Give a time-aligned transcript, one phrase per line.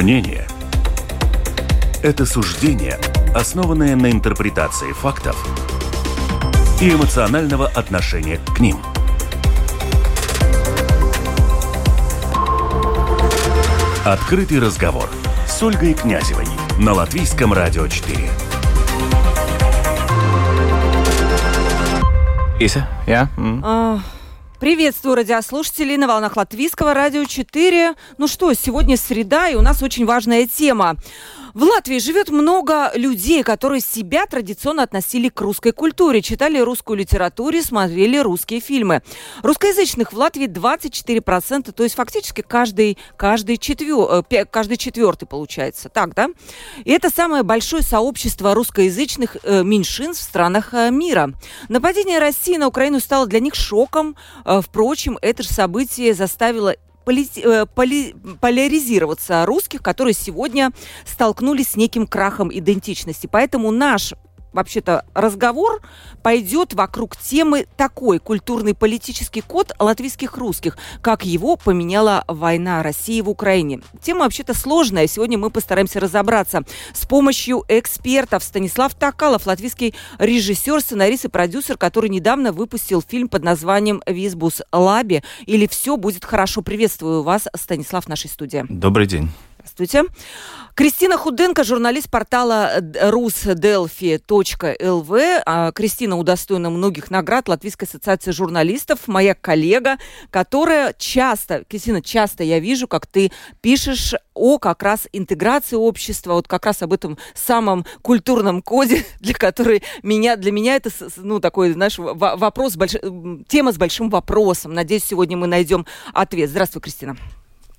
[0.00, 0.46] Мнение–
[2.02, 2.98] это суждение,
[3.34, 5.36] основанное на интерпретации фактов
[6.80, 8.78] и эмоционального отношения к ним.
[14.06, 15.10] Открытый разговор
[15.46, 16.46] с Ольгой Князевой
[16.78, 18.30] на Латвийском радио 4.
[22.58, 23.28] Иса, я?
[23.36, 23.62] М.
[23.62, 23.98] А,
[24.60, 27.94] Приветствую радиослушателей на волнах Латвийского радио 4.
[28.18, 30.96] Ну что, сегодня среда, и у нас очень важная тема.
[31.52, 37.60] В Латвии живет много людей, которые себя традиционно относили к русской культуре, читали русскую литературу,
[37.60, 39.02] смотрели русские фильмы.
[39.42, 45.88] Русскоязычных в Латвии 24%, то есть фактически каждый, каждый, четвер, э, каждый четвертый получается.
[45.88, 46.28] Так, да?
[46.84, 51.32] И это самое большое сообщество русскоязычных э, меньшинств в странах э, мира.
[51.68, 54.16] Нападение России на Украину стало для них шоком.
[54.44, 60.70] Впрочем, это же событие заставило поляризироваться русских, которые сегодня
[61.06, 63.28] столкнулись с неким крахом идентичности.
[63.30, 64.12] Поэтому наш
[64.52, 65.80] вообще-то разговор
[66.22, 73.28] пойдет вокруг темы такой культурный политический код латвийских русских, как его поменяла война России в
[73.28, 73.80] Украине.
[74.02, 75.06] Тема вообще-то сложная.
[75.06, 76.62] Сегодня мы постараемся разобраться
[76.92, 78.42] с помощью экспертов.
[78.42, 85.22] Станислав Такалов, латвийский режиссер, сценарист и продюсер, который недавно выпустил фильм под названием «Визбус Лаби»
[85.46, 86.62] или «Все будет хорошо».
[86.62, 88.64] Приветствую вас, Станислав, в нашей студии.
[88.68, 89.30] Добрый день.
[89.60, 90.04] Здравствуйте.
[90.74, 95.42] Кристина Худенко, журналист портала rusdelphi.lv.
[95.44, 99.98] А, Кристина удостоена многих наград Латвийской ассоциации журналистов, моя коллега,
[100.30, 106.48] которая часто, Кристина, часто я вижу, как ты пишешь о как раз интеграции общества, вот
[106.48, 111.72] как раз об этом самом культурном коде, для которой меня, для меня это, ну, такой,
[111.72, 112.92] знаешь, вопрос, больш...
[113.48, 114.72] тема с большим вопросом.
[114.72, 116.48] Надеюсь, сегодня мы найдем ответ.
[116.48, 117.18] Здравствуй, Кристина.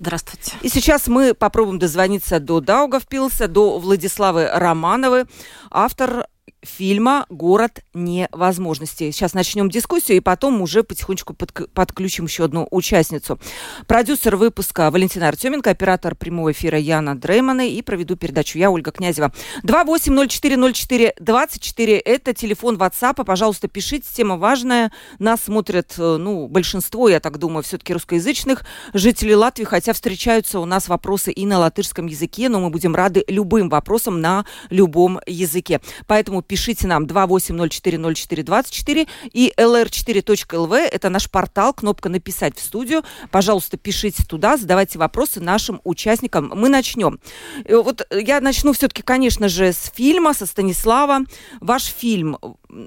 [0.02, 0.50] Здравствуйте.
[0.62, 5.26] И сейчас мы попробуем дозвониться до Даугавпилса, до Владиславы Романовой,
[5.70, 6.26] автор
[6.62, 9.12] фильма «Город невозможностей».
[9.12, 13.40] Сейчас начнем дискуссию, и потом уже потихонечку подключим еще одну участницу.
[13.86, 19.32] Продюсер выпуска Валентина Артеменко, оператор прямого эфира Яна Дреймана, и проведу передачу я, Ольга Князева.
[19.64, 23.24] 28040424– это телефон WhatsApp.
[23.24, 24.92] Пожалуйста, пишите, тема важная.
[25.18, 28.64] Нас смотрят, э, ну, большинство, я так думаю, все-таки русскоязычных
[28.94, 33.24] жителей Латвии, хотя встречаются у нас вопросы и на латышском языке, но мы будем рады
[33.26, 35.80] любым вопросам на любом языке.
[36.06, 40.76] Поэтому пишите нам 28040424 и lr4.lv.
[40.76, 43.02] Это наш портал, кнопка «Написать в студию».
[43.30, 46.50] Пожалуйста, пишите туда, задавайте вопросы нашим участникам.
[46.54, 47.20] Мы начнем.
[47.64, 51.20] Э, вот я начну все-таки, конечно же, с фильма, со Станислава.
[51.60, 52.38] Ваш фильм,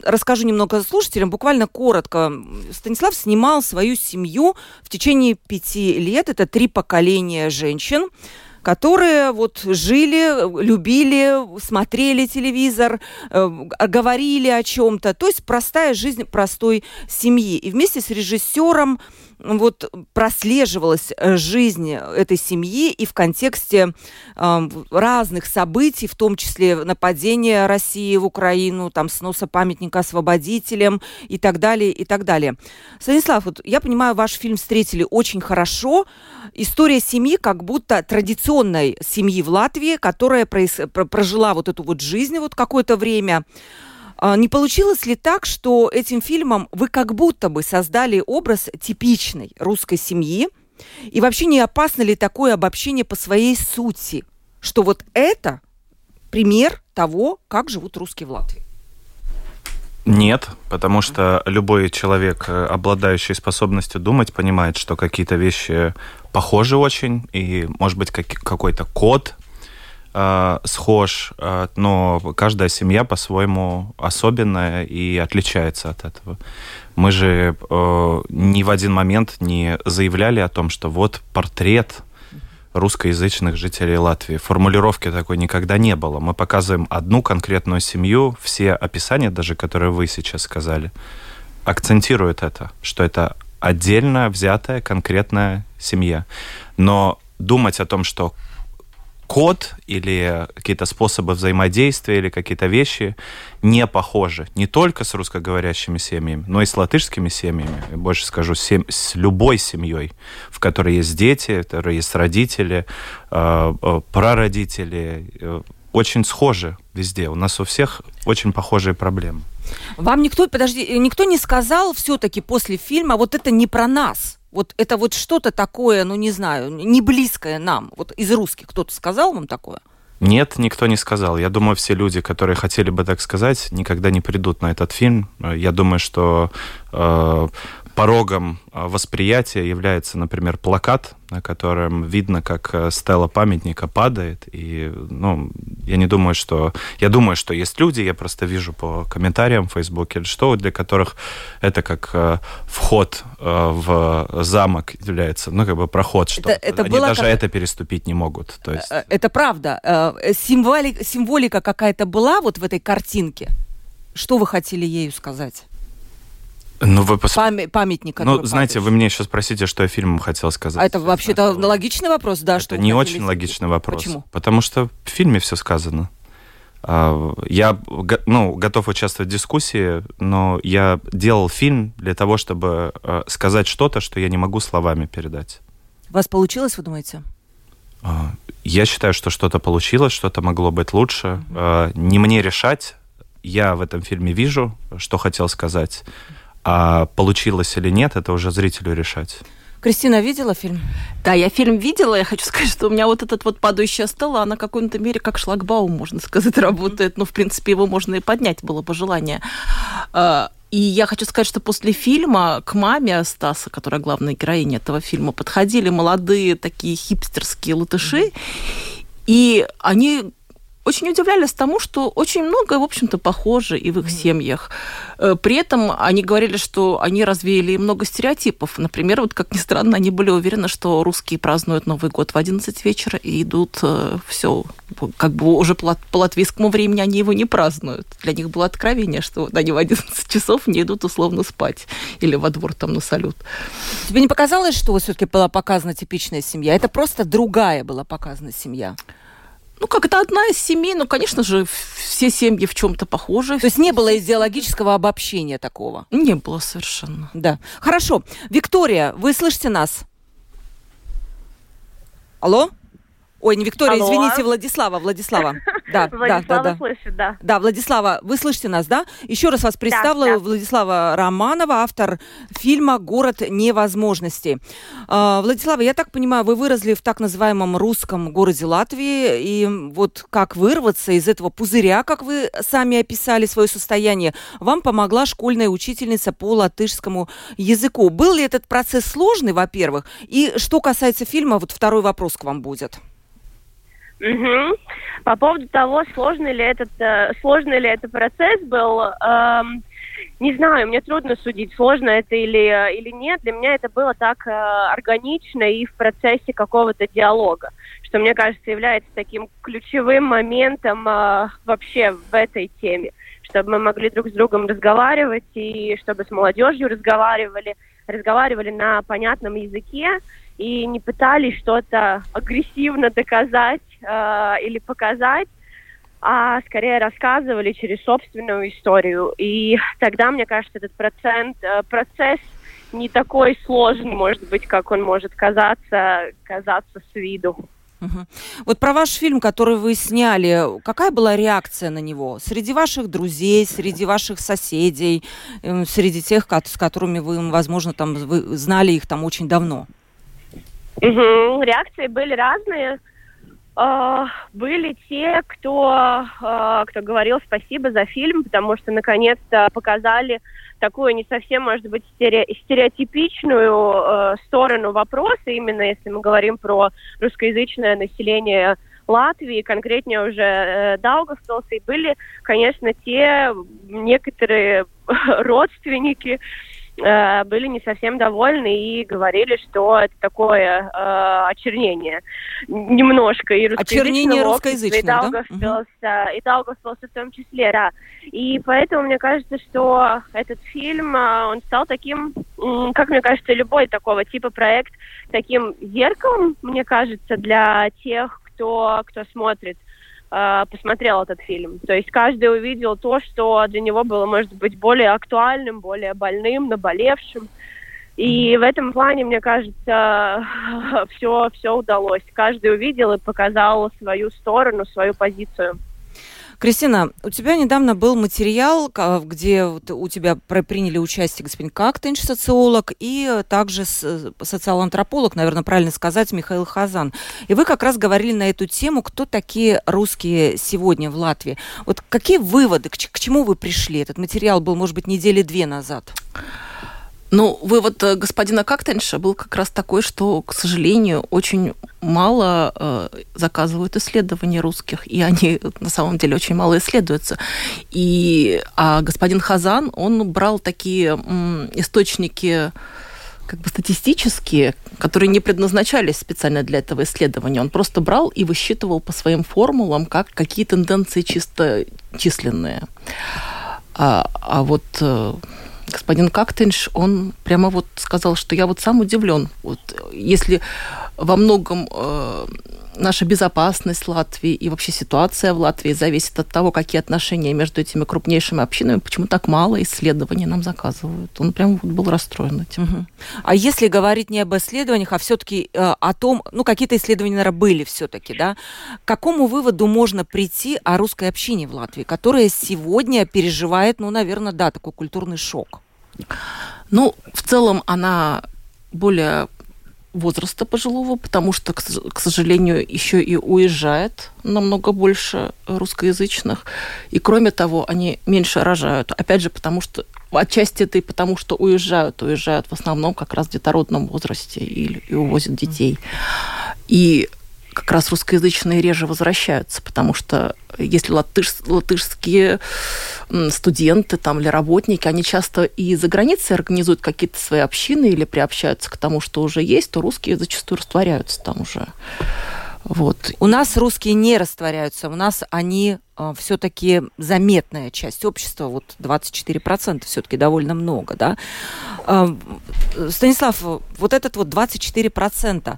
[0.04, 2.32] расскажу немного слушателям, буквально коротко.
[2.72, 6.30] Станислав снимал свою семью в течение пяти лет.
[6.30, 8.10] Это три поколения женщин
[8.66, 13.00] которые вот жили, любили, смотрели телевизор,
[13.30, 13.48] э,
[13.88, 15.14] говорили о чем-то.
[15.14, 17.58] То есть простая жизнь простой семьи.
[17.58, 19.00] И вместе с режиссером
[19.40, 23.94] вот прослеживалась э, жизнь этой семьи и в контексте
[24.36, 31.38] э, разных событий, в том числе нападения России в Украину, там сноса памятника освободителям и
[31.38, 32.56] так далее, и так далее.
[33.00, 36.06] Станислав, вот я понимаю, ваш фильм встретили очень хорошо.
[36.54, 40.80] История семьи как будто традиционной семьи в Латвии, которая проис...
[41.10, 43.44] прожила вот эту вот жизнь вот какое-то время.
[44.18, 49.52] А, не получилось ли так, что этим фильмом вы как будто бы создали образ типичной
[49.60, 50.48] русской семьи?
[51.04, 54.24] И вообще не опасно ли такое обобщение по своей сути,
[54.60, 55.62] что вот это
[56.32, 58.66] пример того, как живут русские в Латвии?
[60.06, 65.96] Нет, потому что любой человек, э, обладающий способностью думать, понимает, что какие-то вещи
[66.32, 69.36] похожи очень, и, может быть, какой-то код
[70.16, 76.38] э, схож, э, но каждая семья по-своему особенная и отличается от этого.
[76.96, 82.02] Мы же э, ни в один момент не заявляли о том, что вот портрет
[82.74, 84.38] русскоязычных жителей Латвии.
[84.38, 86.20] Формулировки такой никогда не было.
[86.20, 90.92] Мы показываем одну конкретную семью, все описания, даже которые вы сейчас сказали,
[91.66, 96.26] акцентируют это, что это отдельно взятая конкретная семья.
[96.78, 98.34] Но думать о том, что
[99.28, 103.16] код или какие-то способы взаимодействия или какие-то вещи
[103.62, 107.84] не похожи не только с русскоговорящими семьями, но и с латышскими семьями.
[107.92, 108.86] Я больше скажу, сем...
[108.90, 110.12] с любой семьей,
[110.50, 112.86] в которой есть дети, в которой есть родители,
[113.32, 115.62] э, э, прародители, э,
[115.96, 117.30] очень схожи везде.
[117.30, 119.42] У нас у всех очень похожие проблемы.
[119.98, 124.38] Вам никто, подожди, никто не сказал все-таки после фильма, вот это не про нас.
[124.52, 127.92] Вот это вот что-то такое, ну не знаю, не близкое нам.
[127.98, 129.80] Вот из русских кто-то сказал вам такое?
[130.22, 131.38] Нет, никто не сказал.
[131.38, 135.30] Я думаю, все люди, которые хотели бы так сказать, никогда не придут на этот фильм.
[135.40, 136.52] Я думаю, что
[136.94, 137.48] э,
[137.96, 144.44] порогом а, восприятия является, например, плакат, на котором видно, как э, стела памятника падает.
[144.52, 145.50] И, ну,
[145.84, 146.74] я не думаю, что...
[147.00, 151.16] Я думаю, что есть люди, я просто вижу по комментариям в Фейсбуке что, для которых
[151.62, 152.38] это как э,
[152.68, 157.30] вход э, в замок является, ну, как бы проход, что это, это они даже как...
[157.30, 158.60] это переступить не могут.
[158.64, 158.88] То есть...
[159.10, 160.14] Это правда.
[160.34, 163.50] Символика, символика какая-то была вот в этой картинке?
[164.14, 165.66] Что вы хотели ею сказать?
[166.82, 167.36] Ну, вы пос...
[167.36, 168.20] Пам- памятник.
[168.20, 170.82] Ну, знаете, вы мне сейчас спросите, что я фильмом хотел сказать.
[170.82, 172.56] А это вообще-то логичный вопрос, да?
[172.56, 174.04] Это что не очень логичный вопрос.
[174.04, 174.24] Почему?
[174.32, 176.10] Потому что в фильме все сказано.
[176.88, 177.80] А, я
[178.28, 184.02] ну, готов участвовать в дискуссии, но я делал фильм для того, чтобы а, сказать что-то,
[184.02, 185.62] что я не могу словами передать.
[186.12, 187.24] У вас получилось, вы думаете?
[188.04, 188.34] А,
[188.64, 191.44] я считаю, что что-то получилось, что-то могло быть лучше.
[191.96, 192.96] Не мне решать.
[193.42, 196.04] Я в этом фильме вижу, что хотел сказать.
[196.66, 199.38] А получилось или нет, это уже зрителю решать.
[199.82, 200.82] Кристина видела фильм?
[201.24, 202.16] Да, я фильм видела.
[202.16, 205.20] Я хочу сказать, что у меня вот этот вот падающая стела, она в какой-то мере
[205.20, 207.20] как шлагбаум, можно сказать, работает.
[207.20, 209.42] Ну, в принципе, его можно и поднять, было бы желание.
[210.12, 215.02] А, и я хочу сказать, что после фильма к маме Стаса, которая главная героиня этого
[215.02, 218.32] фильма, подходили молодые такие хипстерские латыши,
[219.28, 220.32] и они
[220.86, 224.22] очень удивлялись тому, что очень многое, в общем-то, похоже и в их mm-hmm.
[224.22, 224.70] семьях.
[225.18, 228.78] Э, при этом они говорили, что они развеяли много стереотипов.
[228.78, 232.86] Например, вот как ни странно, они были уверены, что русские празднуют Новый год в 11
[232.86, 234.64] вечера и идут э, все,
[235.18, 238.08] как бы уже по, по латвийскому времени они его не празднуют.
[238.22, 241.88] Для них было откровение, что они в 11 часов не идут условно спать
[242.20, 243.36] или во двор там на салют.
[244.08, 246.76] Тебе не показалось, что все-таки была показана типичная семья?
[246.76, 248.96] Это просто другая была показана семья?
[249.80, 253.60] Ну, как это одна из семей, но, конечно же, все семьи в чем-то похожи.
[253.60, 256.08] То есть не было идеологического обобщения такого?
[256.12, 257.30] Не было совершенно.
[257.34, 257.60] Да.
[257.80, 258.24] Хорошо.
[258.50, 260.06] Виктория, вы слышите нас?
[262.40, 262.70] Алло?
[263.46, 264.08] Ой, не Виктория, Алло.
[264.08, 265.56] извините, Владислава, Владислава.
[265.94, 266.78] Да, Владислава да, да, да.
[266.78, 267.38] слышит, да.
[267.42, 269.06] Да, Владислава, вы слышите нас, да?
[269.28, 270.40] Еще раз вас представила, да, да.
[270.40, 272.20] Владислава Романова, автор
[272.58, 274.58] фильма «Город невозможностей».
[275.08, 280.26] А, Владислава, я так понимаю, вы выросли в так называемом русском городе Латвии, и вот
[280.32, 286.34] как вырваться из этого пузыря, как вы сами описали свое состояние, вам помогла школьная учительница
[286.34, 288.10] по латышскому языку.
[288.10, 290.08] Был ли этот процесс сложный, во-первых?
[290.24, 293.00] И что касается фильма, вот второй вопрос к вам будет.
[294.22, 294.78] Угу.
[295.26, 299.84] По поводу того, сложный ли этот, э, сложный ли это процесс был, эм,
[300.40, 303.42] не знаю, мне трудно судить, сложно это или, э, или нет.
[303.44, 307.70] Для меня это было так э, органично и в процессе какого-то диалога,
[308.04, 313.12] что, мне кажется, является таким ключевым моментом э, вообще в этой теме,
[313.42, 317.76] чтобы мы могли друг с другом разговаривать и чтобы с молодежью разговаривали,
[318.08, 320.20] разговаривали на понятном языке,
[320.58, 325.48] и не пытались что-то агрессивно доказать э, или показать,
[326.22, 329.34] а скорее рассказывали через собственную историю.
[329.38, 332.40] И тогда, мне кажется, этот процент, э, процесс
[332.94, 337.58] не такой сложный, может быть, как он может казаться, казаться с виду.
[338.02, 338.26] Угу.
[338.66, 342.40] Вот про ваш фильм, который вы сняли, какая была реакция на него?
[342.40, 345.24] Среди ваших друзей, среди ваших соседей,
[345.64, 349.88] эм, среди тех, с которыми вы, возможно, там вы знали их там очень давно?
[350.98, 351.62] Угу.
[351.62, 353.00] Реакции были разные.
[353.78, 355.92] Uh, были те, кто,
[356.42, 360.40] uh, кто говорил спасибо за фильм, потому что наконец-то показали
[360.80, 366.90] такую не совсем, может быть, стереотипичную uh, сторону вопроса, именно если мы говорим про
[367.20, 368.78] русскоязычное население
[369.08, 373.54] Латвии, конкретнее уже э, Даугавпилса, и были, конечно, те
[373.88, 374.86] некоторые
[375.28, 376.40] родственники,
[376.98, 382.22] Э, были не совсем довольны и говорили, что это такое э, очернение
[382.70, 385.02] немножко и очернение русскоязычного, и
[386.02, 386.32] да?
[386.32, 387.92] и Даугавпилса в том числе, да.
[388.24, 392.34] И поэтому мне кажется, что этот фильм, э, он стал таким,
[392.94, 394.94] как мне кажется, любой такого типа проект,
[395.32, 399.78] таким зеркалом, мне кажется, для тех, кто, кто смотрит
[400.38, 401.80] Э, посмотрел этот фильм.
[401.80, 406.68] То есть каждый увидел то, что для него было, может быть, более актуальным, более больным,
[406.68, 407.48] наболевшим.
[408.18, 410.46] И в этом плане, мне кажется,
[411.16, 412.22] все, все удалось.
[412.34, 415.80] Каждый увидел и показал свою сторону, свою позицию.
[416.60, 418.92] Кристина, у тебя недавно был материал,
[419.24, 426.66] где у тебя приняли участие господин Кактенч, социолог, и также социал-антрополог, наверное, правильно сказать, Михаил
[426.66, 427.14] Хазан.
[427.48, 431.58] И вы как раз говорили на эту тему, кто такие русские сегодня в Латвии.
[431.86, 434.00] Вот какие выводы, к чему вы пришли?
[434.00, 436.12] Этот материал был, может быть, недели две назад.
[437.32, 443.10] Ну, вывод э, господина Кактенша был как раз такой, что, к сожалению, очень мало э,
[443.34, 447.38] заказывают исследования русских, и они на самом деле очень мало исследуются.
[447.90, 452.72] И, а господин Хазан, он брал такие м, источники
[453.48, 457.62] как бы статистические, которые не предназначались специально для этого исследования.
[457.62, 461.86] Он просто брал и высчитывал по своим формулам, как, какие тенденции чисто
[462.18, 462.84] численные.
[463.94, 465.34] А, а вот э,
[465.88, 469.50] господин Кактенш, он прямо вот сказал, что я вот сам удивлен.
[469.64, 469.80] Вот,
[470.12, 470.62] если
[471.18, 472.46] во многом э,
[472.96, 478.04] наша безопасность Латвии и вообще ситуация в Латвии зависит от того, какие отношения между этими
[478.04, 481.32] крупнейшими общинами, почему так мало исследований нам заказывают.
[481.40, 482.84] Он прям вот был расстроен этим.
[482.84, 483.06] Угу.
[483.44, 487.60] А если говорить не об исследованиях, а все-таки э, о том, ну какие-то исследования, наверное,
[487.60, 488.56] были все-таки, да,
[489.04, 494.52] к какому выводу можно прийти о русской общине в Латвии, которая сегодня переживает, ну, наверное,
[494.52, 495.82] да, такой культурный шок?
[496.92, 498.44] Ну, в целом она
[498.92, 499.48] более
[500.16, 506.66] возраста пожилого, потому что, к сожалению, еще и уезжает намного больше русскоязычных.
[507.12, 509.12] И кроме того, они меньше рожают.
[509.12, 512.22] Опять же, потому что отчасти это и потому, что уезжают.
[512.24, 516.00] Уезжают в основном как раз в детородном возрасте и, и увозят детей.
[516.88, 517.30] И
[517.76, 522.60] как раз русскоязычные реже возвращаются, потому что если латыш, латышские
[523.50, 528.90] студенты там, или работники, они часто и за границей организуют какие-то свои общины или приобщаются
[528.90, 531.88] к тому, что уже есть, то русские зачастую растворяются там уже.
[532.86, 533.32] Вот.
[533.40, 540.06] У нас русские не растворяются, у нас они э, все-таки заметная часть общества, вот 24%
[540.06, 541.36] все-таки довольно много, да.
[542.06, 542.28] Э,
[543.10, 545.78] Станислав, вот этот вот 24%,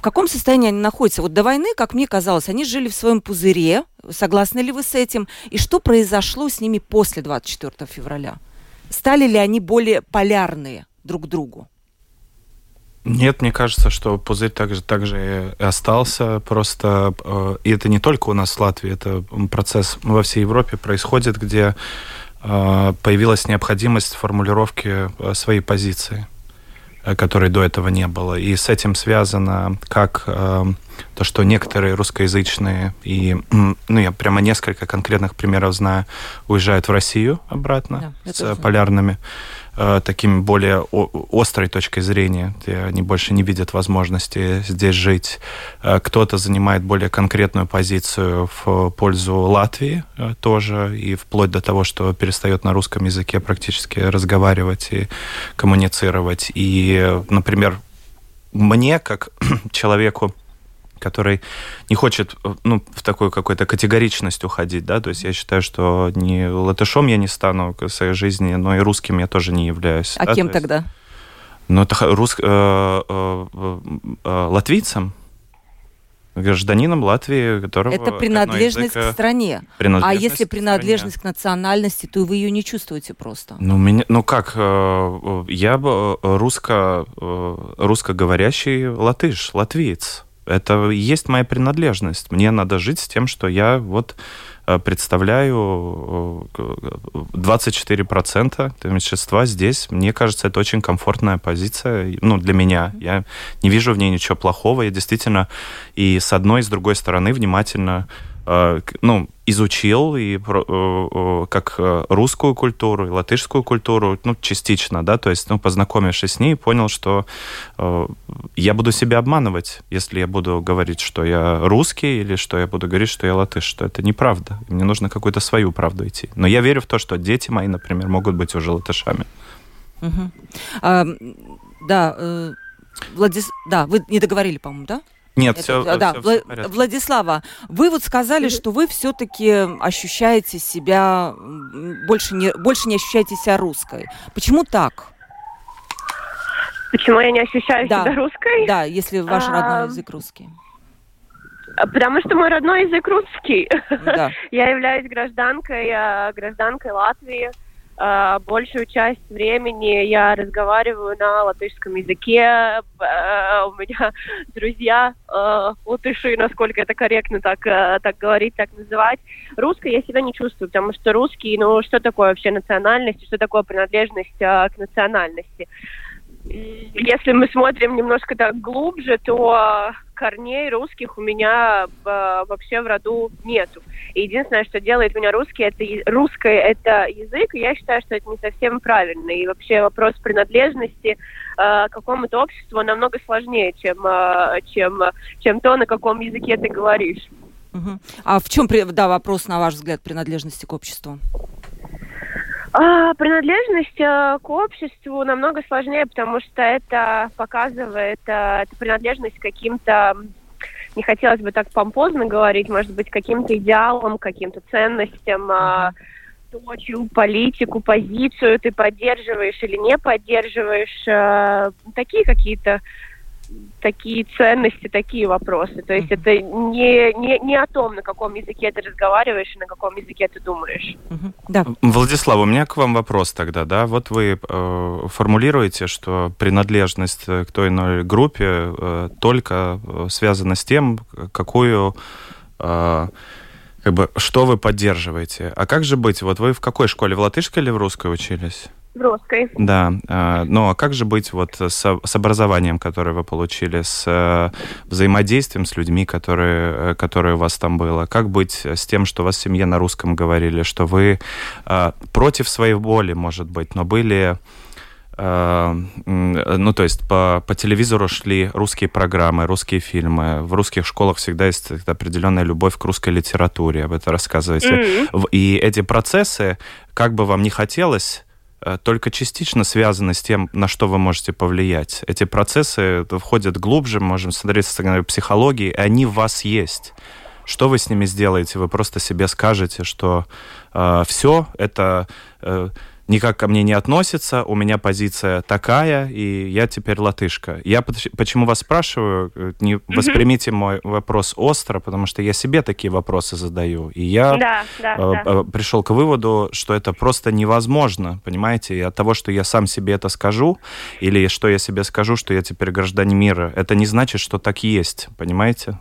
[0.00, 1.20] в каком состоянии они находятся?
[1.20, 3.84] Вот до войны, как мне казалось, они жили в своем пузыре.
[4.08, 5.28] Согласны ли вы с этим?
[5.50, 8.36] И что произошло с ними после 24 февраля?
[8.88, 11.68] Стали ли они более полярные друг к другу?
[13.04, 16.40] Нет, мне кажется, что пузырь также, также и остался.
[16.40, 20.78] Просто э, и это не только у нас в Латвии, это процесс во всей Европе
[20.78, 21.76] происходит, где
[22.42, 26.26] э, появилась необходимость формулировки э, своей позиции.
[27.02, 28.34] Э, которой до этого не было.
[28.34, 30.64] И с этим связано как э,
[31.14, 36.04] то, что некоторые русскоязычные, и ну, я прямо несколько конкретных примеров знаю,
[36.46, 39.12] уезжают в Россию обратно да, с полярными.
[39.12, 39.18] Знаю
[39.76, 40.84] Э, таким более
[41.32, 45.40] острой точкой зрения, где они больше не видят возможности здесь жить.
[45.82, 51.84] Э, кто-то занимает более конкретную позицию в пользу Латвии э, тоже, и вплоть до того,
[51.84, 55.08] что перестает на русском языке практически разговаривать и
[55.56, 56.50] коммуницировать.
[56.54, 57.78] И, например,
[58.52, 59.28] мне, как
[59.70, 60.34] человеку,
[61.00, 61.40] который
[61.88, 66.12] не хочет э, ну, в такую какую-то категоричность уходить, да, то есть я считаю, что
[66.14, 70.14] не латышом я не стану в своей жизни, но и русским я тоже не являюсь.
[70.16, 70.76] А да, кем тогда?
[70.76, 70.86] Есть,
[71.70, 72.34] ну, это рус...
[72.36, 73.46] э, э,
[74.24, 75.12] э, латвийцем,
[76.34, 77.94] гражданином Латвии, которого...
[77.94, 79.10] Это принадлежность языка...
[79.10, 79.62] к стране.
[79.78, 83.54] а если принадлежность к, к национальности, то вы ее не чувствуете просто.
[83.60, 85.76] Ну, меня, ну как, э, я
[86.22, 90.24] русско, русскоговорящий латыш, латвиец.
[90.50, 92.32] Это и есть моя принадлежность.
[92.32, 94.16] Мне надо жить с тем, что я вот
[94.66, 99.90] э, представляю 24% э, меньшинства здесь.
[99.90, 102.92] Мне кажется, это очень комфортная позиция, ну, для меня.
[103.00, 103.24] Я
[103.62, 104.82] не вижу в ней ничего плохого.
[104.82, 105.48] Я действительно
[105.94, 108.08] и с одной, и с другой стороны внимательно
[109.02, 111.74] ну, изучил и э, э, как
[112.08, 116.88] русскую культуру, и латышскую культуру, ну, частично, да, то есть, ну, познакомившись с ней, понял,
[116.88, 117.26] что
[118.56, 122.88] я буду себя обманывать, если я буду говорить, что я русский, или что я буду
[122.88, 124.58] говорить, что я латыш, что это неправда.
[124.68, 126.28] Мне нужно какую-то свою правду идти.
[126.34, 129.26] Но я верю в то, что дети мои, например, могут быть уже латышами.
[130.02, 130.30] Угу.
[130.82, 131.06] А,
[131.88, 132.52] да, э,
[133.14, 133.50] Владис...
[133.70, 135.00] да, вы не договорили, по-моему, да?
[135.40, 140.58] Нет, это, все, да, все, Вла- все Владислава, вы вот сказали, что вы все-таки ощущаете
[140.58, 141.34] себя
[142.06, 144.06] больше не больше не ощущаете себя русской.
[144.34, 145.08] Почему так?
[146.90, 148.02] Почему я не ощущаю да.
[148.02, 148.66] себя русской?
[148.66, 149.52] Да, если ваш а...
[149.52, 150.48] родной язык русский.
[151.76, 153.68] А, потому что мой родной язык русский.
[154.04, 154.30] Да.
[154.50, 157.50] я являюсь гражданкой, а, гражданкой Латвии.
[158.00, 162.40] Э, большую часть времени я разговариваю на латышском языке.
[162.40, 162.80] Э,
[163.66, 164.12] у меня
[164.54, 169.20] друзья э, латыши, насколько это корректно так, так говорить, так называть.
[169.56, 173.64] Русской я себя не чувствую, потому что русский, ну, что такое вообще национальность, что такое
[173.64, 175.68] принадлежность к национальности.
[176.52, 183.30] Если мы смотрим немножко так глубже, то корней русских у меня э, вообще в роду
[183.44, 183.80] нету.
[184.14, 188.36] Единственное, что делает меня русский, это русское это язык, и я считаю, что это не
[188.36, 189.30] совсем правильно.
[189.30, 191.16] И вообще вопрос принадлежности
[191.56, 195.00] э, какому-то обществу намного сложнее, чем, э, чем,
[195.38, 197.28] чем то, на каком языке ты говоришь.
[197.72, 197.98] Угу.
[198.24, 201.18] А в чем, да, вопрос, на ваш взгляд, принадлежности к обществу?
[202.72, 209.42] А, принадлежность э, к обществу намного сложнее, потому что это показывает э, это принадлежность к
[209.42, 210.16] каким-то,
[210.94, 215.50] не хотелось бы так помпозно говорить, может быть, каким-то идеалам, каким-то ценностям,
[216.50, 222.80] то, чью политику, позицию ты поддерживаешь или не поддерживаешь, э, такие какие-то
[223.80, 225.82] такие ценности, такие вопросы.
[225.82, 229.66] То есть это не, не, не о том, на каком языке ты разговариваешь и на
[229.66, 230.96] каком языке ты думаешь.
[231.48, 231.64] Да.
[231.82, 233.86] Владислав, у меня к вам вопрос тогда, да?
[233.86, 240.64] Вот вы э, формулируете, что принадлежность к той иной группе э, только э, связана с
[240.64, 241.00] тем,
[241.32, 241.96] какую
[242.58, 243.08] э,
[243.82, 245.52] как бы, что вы поддерживаете.
[245.56, 246.22] А как же быть?
[246.22, 248.68] Вот вы в какой школе, в латышской или в русской учились?
[248.92, 249.48] В русской.
[249.56, 249.92] Да.
[250.08, 254.50] А, ну, а как же быть вот с, образованием, которое вы получили, с э,
[254.86, 258.06] взаимодействием с людьми, которые, э, которые у вас там было?
[258.06, 261.20] Как быть с тем, что у вас в семье на русском говорили, что вы
[261.64, 264.38] а, против своей воли, может быть, но были
[265.16, 270.42] ну, то есть по, по телевизору шли русские программы, русские фильмы.
[270.42, 274.70] В русских школах всегда есть определенная любовь к русской литературе, об этом рассказываете.
[274.70, 275.24] Mm-hmm.
[275.30, 276.56] И эти процессы,
[276.94, 278.29] как бы вам ни хотелось, Э,
[278.82, 282.02] только частично связаны с тем, на что вы можете повлиять.
[282.06, 286.92] Эти процессы входят глубже, можем смотреть со стороны психологии, и они в вас есть.
[287.44, 288.58] Что вы с ними сделаете?
[288.58, 290.26] Вы просто себе скажете, что
[290.72, 292.06] э, все это
[292.42, 292.68] э,
[293.10, 297.60] никак ко мне не относится, у меня позиция такая, и я теперь латышка.
[297.64, 302.90] Я почему вас спрашиваю, э, не воспримите мой вопрос остро, потому что я себе такие
[302.90, 303.90] вопросы задаю.
[303.90, 305.22] И я да, да, э, да.
[305.26, 308.76] Э, пришел к выводу, что это просто невозможно, понимаете?
[308.76, 310.58] И от того, что я сам себе это скажу,
[311.00, 314.62] или что я себе скажу, что я теперь гражданин мира, это не значит, что так
[314.62, 315.78] есть, понимаете?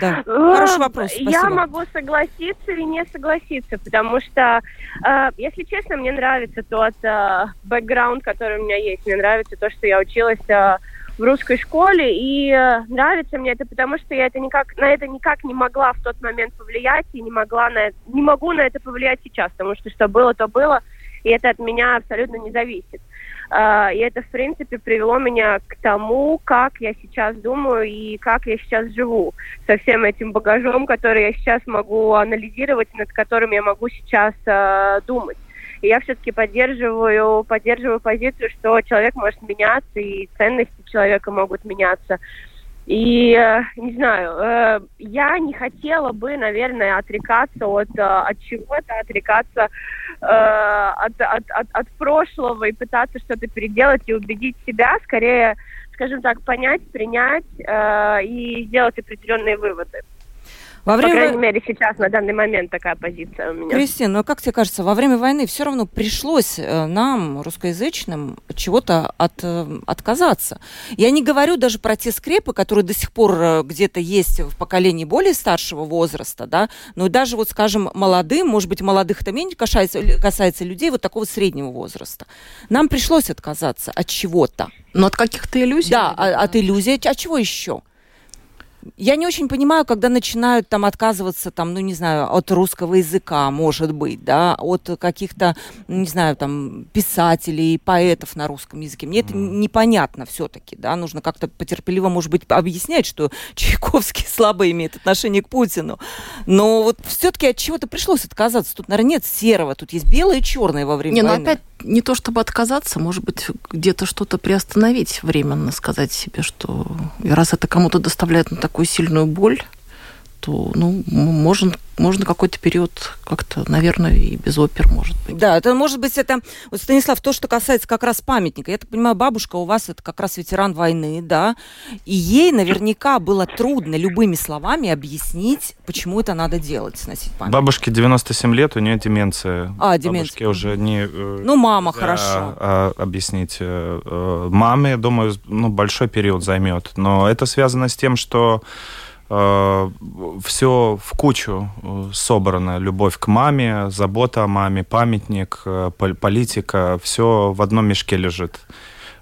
[0.00, 1.10] Да, хороший вопрос.
[1.10, 1.30] Спасибо.
[1.30, 4.60] Я могу согласиться или не согласиться, потому что,
[5.06, 9.06] э, если честно, мне нравится тот э, бэкграунд, который у меня есть.
[9.06, 10.76] Мне нравится то, что я училась э,
[11.18, 15.06] в русской школе, и э, нравится мне это, потому что я это никак, на это
[15.06, 18.62] никак не могла в тот момент повлиять, и не могла на это, не могу на
[18.62, 20.80] это повлиять сейчас, потому что что было, то было,
[21.22, 23.00] и это от меня абсолютно не зависит.
[23.54, 28.46] А, и это, в принципе, привело меня к тому, как я сейчас думаю и как
[28.46, 29.34] я сейчас живу
[29.66, 35.00] со всем этим багажом, который я сейчас могу анализировать, над которым я могу сейчас э,
[35.06, 35.36] думать.
[35.82, 42.20] И я все-таки поддерживаю, поддерживаю позицию, что человек может меняться, и ценности человека могут меняться.
[42.86, 48.98] И, э, не знаю, э, я не хотела бы, наверное, отрекаться от, э, от чего-то,
[49.00, 49.68] отрекаться
[50.20, 55.56] от, от, от, от прошлого и пытаться что-то переделать и убедить себя, скорее,
[55.94, 60.02] скажем так, понять, принять и сделать определенные выводы.
[60.84, 61.12] Во время...
[61.12, 63.70] По крайней мере, сейчас, на данный момент, такая позиция у меня.
[63.70, 68.56] Кристина, ну как тебе кажется, во время войны все равно пришлось э, нам, русскоязычным, от
[68.56, 70.60] чего-то от, э, отказаться.
[70.96, 74.56] Я не говорю даже про те скрепы, которые до сих пор э, где-то есть в
[74.56, 79.54] поколении более старшего возраста, да, но даже вот, скажем, молодым, может быть, молодых это менее
[79.54, 82.26] касается, касается людей вот такого среднего возраста.
[82.70, 84.68] Нам пришлось отказаться от чего-то.
[84.94, 85.90] Но от каких-то иллюзий?
[85.90, 87.00] Да, да, от иллюзий.
[87.04, 87.82] А чего еще?
[88.96, 93.50] Я не очень понимаю, когда начинают там отказываться, там, ну, не знаю, от русского языка,
[93.50, 95.56] может быть, да, от каких-то,
[95.88, 99.06] не знаю, там, писателей, поэтов на русском языке.
[99.06, 104.96] Мне это непонятно все-таки, да, нужно как-то потерпеливо, может быть, объяснять, что Чайковский слабо имеет
[104.96, 105.98] отношение к Путину.
[106.46, 108.74] Но вот все-таки от чего-то пришлось отказаться.
[108.74, 111.36] Тут, наверное, нет серого, тут есть белое и черное во время не, войны.
[111.38, 116.86] Ну, опять не то чтобы отказаться, может быть, где-то что-то приостановить временно, сказать себе, что
[117.22, 119.62] раз это кому-то доставляет на такую сильную боль,
[120.42, 125.36] то, ну, можно, можно какой-то период как-то, наверное, и без опер, может быть.
[125.36, 126.40] Да, это может быть это...
[126.72, 128.72] Вот, Станислав, то, что касается как раз памятника.
[128.72, 131.54] Я так понимаю, бабушка у вас это как раз ветеран войны, да?
[132.04, 137.52] И ей наверняка было трудно любыми словами объяснить, почему это надо делать, сносить памятник.
[137.54, 139.72] Бабушке 97 лет, у нее деменция.
[139.78, 140.22] А, деменция.
[140.22, 141.02] Бабушке уже не...
[141.04, 142.24] э, Ну, мама, нельзя, хорошо.
[142.58, 143.58] а, объяснить.
[143.60, 146.90] э, э, Маме, я думаю, ну, большой период займет.
[146.96, 148.60] Но это связано с тем, что
[150.44, 152.78] все в кучу э, собрано.
[152.78, 156.98] Любовь к маме, забота о маме, памятник, э, пол- политика.
[157.02, 158.60] Все в одном мешке лежит.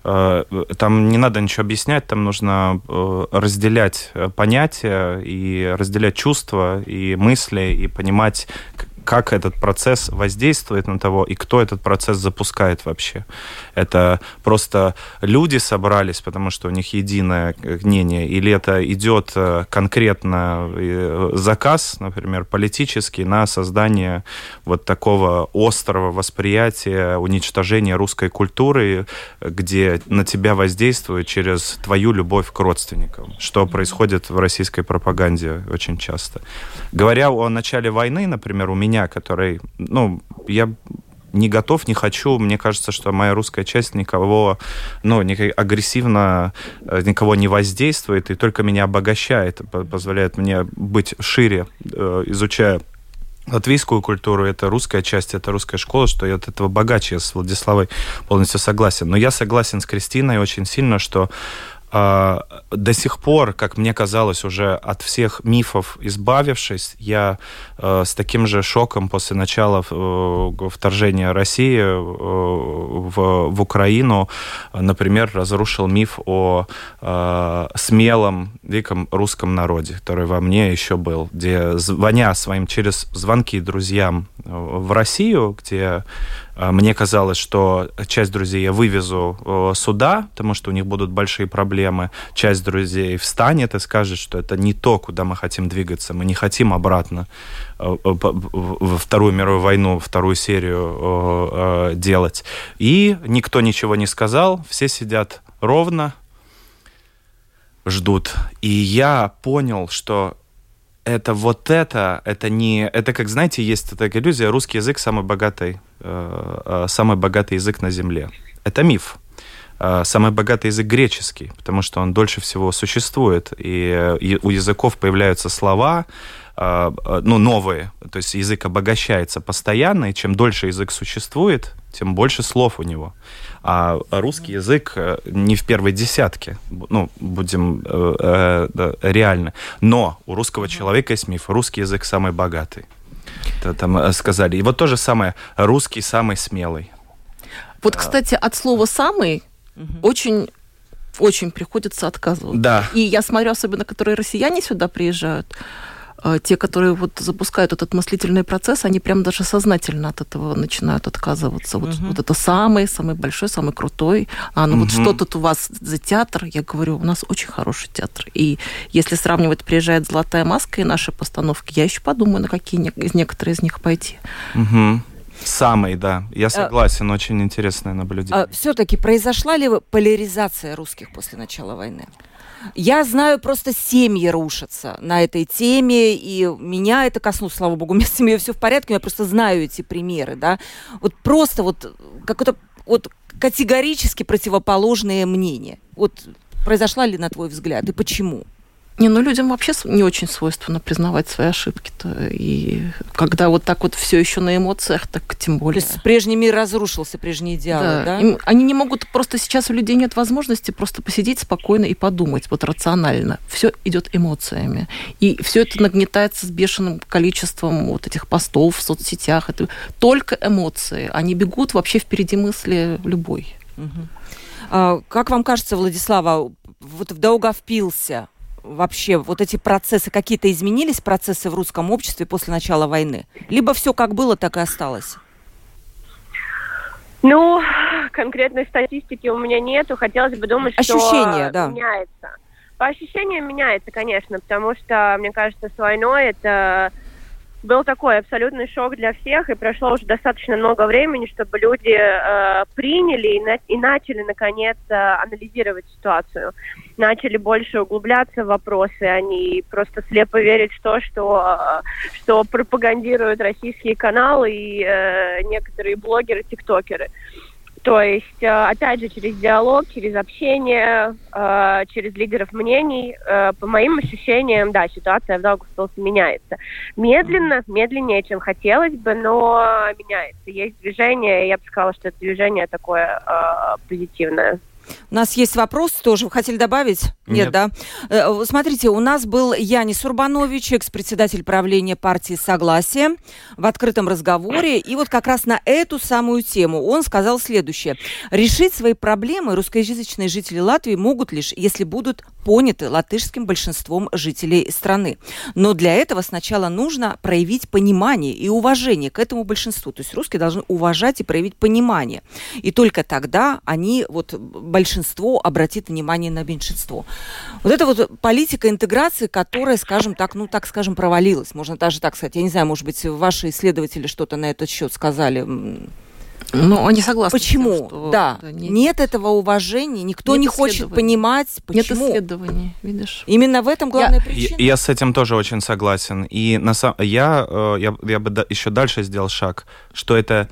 [0.04, 0.44] Э,
[0.78, 7.16] Там не надо ничего объяснять, там нужно э, разделять э, понятия и разделять чувства и
[7.16, 8.48] мысли и понимать,
[9.04, 13.24] как этот процесс воздействует на того и кто этот процесс запускает вообще.
[13.74, 19.64] Это просто люди собрались, потому что у них единое э, мнение, или это идет э,
[19.70, 24.24] конкретно э, заказ, например, политический на создание
[24.64, 29.06] вот такого острого восприятия, уничтожения русской культуры,
[29.40, 35.96] где на тебя воздействует через твою любовь к родственникам, что происходит в российской пропаганде очень
[35.96, 36.40] часто.
[36.92, 40.70] Говоря о начале войны, например, у меня, который, ну, я
[41.32, 42.38] не готов, не хочу.
[42.38, 44.58] Мне кажется, что моя русская часть никого,
[45.02, 51.66] ну, агрессивно э, никого не воздействует и только меня обогащает, по- позволяет мне быть шире,
[51.84, 52.80] э, изучая
[53.46, 57.34] латвийскую культуру, это русская часть, это русская школа, что я от этого богаче, я с
[57.34, 57.88] Владиславой
[58.28, 59.08] полностью согласен.
[59.08, 61.30] Но я согласен с Кристиной очень сильно, что
[61.92, 67.38] до сих пор, как мне казалось, уже от всех мифов избавившись, я
[67.78, 74.28] э, с таким же шоком после начала э, вторжения России э, в, Украину,
[74.72, 76.66] например, разрушил миф о
[77.74, 84.26] смелом, великом русском народе, который во мне еще был, где звоня своим через звонки друзьям
[84.44, 86.04] в Россию, где
[86.56, 91.46] мне казалось, что часть друзей я вывезу э, сюда, потому что у них будут большие
[91.46, 92.10] проблемы.
[92.34, 96.14] Часть друзей встанет и скажет, что это не то, куда мы хотим двигаться.
[96.14, 97.26] Мы не хотим обратно
[97.78, 102.44] э, э, во Вторую мировую войну, вторую серию э, э, делать.
[102.78, 106.14] И никто ничего не сказал, все сидят ровно,
[107.86, 108.34] ждут.
[108.60, 110.36] И я понял, что
[111.14, 115.80] это вот это, это не, это как знаете, есть такая иллюзия, русский язык самый богатый,
[116.00, 118.30] э, э, самый богатый язык на земле.
[118.64, 119.16] Это миф.
[119.78, 124.96] Э, Самый богатый язык греческий, потому что он дольше всего существует, и э, у языков
[124.96, 126.06] появляются слова,
[126.56, 132.78] ну, новые, то есть язык обогащается постоянно, и чем дольше язык существует, тем больше слов
[132.78, 133.14] у него.
[133.62, 139.52] А русский язык э, не в первой десятке, ну, будем э, э, да, реально.
[139.80, 142.86] Но у русского человека есть миф, русский язык самый богатый.
[143.60, 144.56] Это там э, сказали.
[144.56, 146.90] И вот то же самое, русский самый смелый.
[147.82, 149.42] Вот, кстати, от слова «самый»
[150.02, 150.48] очень
[151.18, 152.60] очень приходится отказываться.
[152.60, 152.84] Да.
[152.94, 155.54] И я смотрю, особенно, которые россияне сюда приезжают,
[156.42, 161.78] те, которые вот запускают этот мыслительный процесс, они прям даже сознательно от этого начинают отказываться.
[161.78, 164.28] Вот, вот это самый, самый большой, самый крутой.
[164.54, 165.02] А ну вот Мгм.
[165.02, 166.44] что тут у вас за театр?
[166.44, 168.26] Я говорю, у нас очень хороший театр.
[168.34, 168.58] И
[168.90, 173.54] если сравнивать, приезжает «Золотая маска» и наши постановки, я еще подумаю, на какие из некоторые
[173.54, 174.18] из них пойти.
[174.54, 175.02] Мгм.
[175.44, 176.24] Самый, да.
[176.32, 178.46] Я согласен, очень интересное наблюдение.
[178.50, 182.06] все-таки А произошла ли поляризация русских после начала войны?
[182.74, 187.96] Я знаю, просто семьи рушатся на этой теме, и меня это коснулось, слава богу, у
[187.96, 190.58] меня с семьей все в порядке, я просто знаю эти примеры, да.
[191.00, 193.08] Вот просто вот какое-то вот
[193.40, 195.78] категорически противоположные мнения.
[195.96, 196.28] Вот
[196.64, 198.44] произошла ли, на твой взгляд, и почему?
[199.00, 202.28] Не, ну людям вообще не очень свойственно признавать свои ошибки-то.
[202.30, 202.82] И
[203.14, 205.82] когда вот так вот все еще на эмоциях, так тем То более.
[205.82, 208.04] есть прежний мир разрушился, прежние идеалы, Да.
[208.04, 208.20] да?
[208.20, 212.50] Им- они не могут, просто сейчас у людей нет возможности просто посидеть спокойно и подумать,
[212.50, 213.38] вот рационально.
[213.48, 214.86] Все идет эмоциями.
[215.18, 219.48] И все это нагнетается с бешеным количеством вот этих постов в соцсетях.
[219.48, 221.08] Это только эмоции.
[221.14, 223.56] Они бегут вообще впереди мысли любой.
[224.70, 228.28] А, Как вам кажется, Владислава, вот в Даугавпилсе
[228.62, 233.26] вообще вот эти процессы, какие-то изменились процессы в русском обществе после начала войны?
[233.48, 235.16] Либо все как было, так и осталось?
[237.22, 237.62] Ну,
[238.12, 239.96] конкретной статистики у меня нету.
[239.96, 241.66] Хотелось бы думать, Ощущения, что да.
[241.68, 242.36] меняется.
[242.78, 246.92] По ощущениям меняется, конечно, потому что, мне кажется, с войной это
[247.62, 252.64] был такой абсолютный шок для всех, и прошло уже достаточно много времени, чтобы люди э,
[252.74, 256.52] приняли и, на, и начали, наконец, э, анализировать ситуацию.
[256.96, 261.82] Начали больше углубляться в вопросы, они просто слепо верить в то, что, э,
[262.14, 267.08] что пропагандируют российские каналы и э, некоторые блогеры, тиктокеры.
[267.82, 273.66] То есть, э, опять же, через диалог, через общение, э, через лидеров мнений, э, по
[273.66, 276.56] моим ощущениям, да, ситуация в Даугавпилсе меняется.
[276.96, 279.64] Медленно, медленнее, чем хотелось бы, но
[279.98, 280.50] меняется.
[280.50, 283.18] Есть движение, я бы сказала, что это движение такое
[283.88, 284.60] позитивное.
[285.10, 286.26] У нас есть вопрос тоже.
[286.26, 287.02] Вы хотели добавить?
[287.26, 287.70] Нет, Нет да?
[288.08, 293.16] Э, смотрите, у нас был Янис Урбанович, экс-председатель правления партии «Согласие»
[293.56, 294.78] в открытом разговоре.
[294.78, 297.96] И вот как раз на эту самую тему он сказал следующее.
[298.30, 305.18] Решить свои проблемы русскоязычные жители Латвии могут лишь, если будут поняты латышским большинством жителей страны.
[305.54, 309.92] Но для этого сначала нужно проявить понимание и уважение к этому большинству.
[309.92, 312.22] То есть русские должны уважать и проявить понимание.
[312.62, 314.34] И только тогда они, вот
[314.80, 317.04] большинство, обратит внимание на меньшинство.
[317.62, 321.54] Вот это вот политика интеграции, которая, скажем так, ну так скажем, провалилась.
[321.54, 322.36] Можно даже так сказать.
[322.36, 325.46] Я не знаю, может быть, ваши исследователи что-то на этот счет сказали.
[326.52, 327.38] Ну, они согласны.
[327.38, 327.76] Почему?
[327.76, 328.38] Тем, что да.
[328.42, 332.06] Нет, нет этого уважения, никто нет не хочет понимать, почему.
[332.06, 333.24] Нет исследований, видишь.
[333.26, 334.56] Именно в этом главная я, причина.
[334.58, 336.24] Я, я с этим тоже очень согласен.
[336.24, 340.48] И на самом я, э, я, я бы еще дальше сделал шаг, что это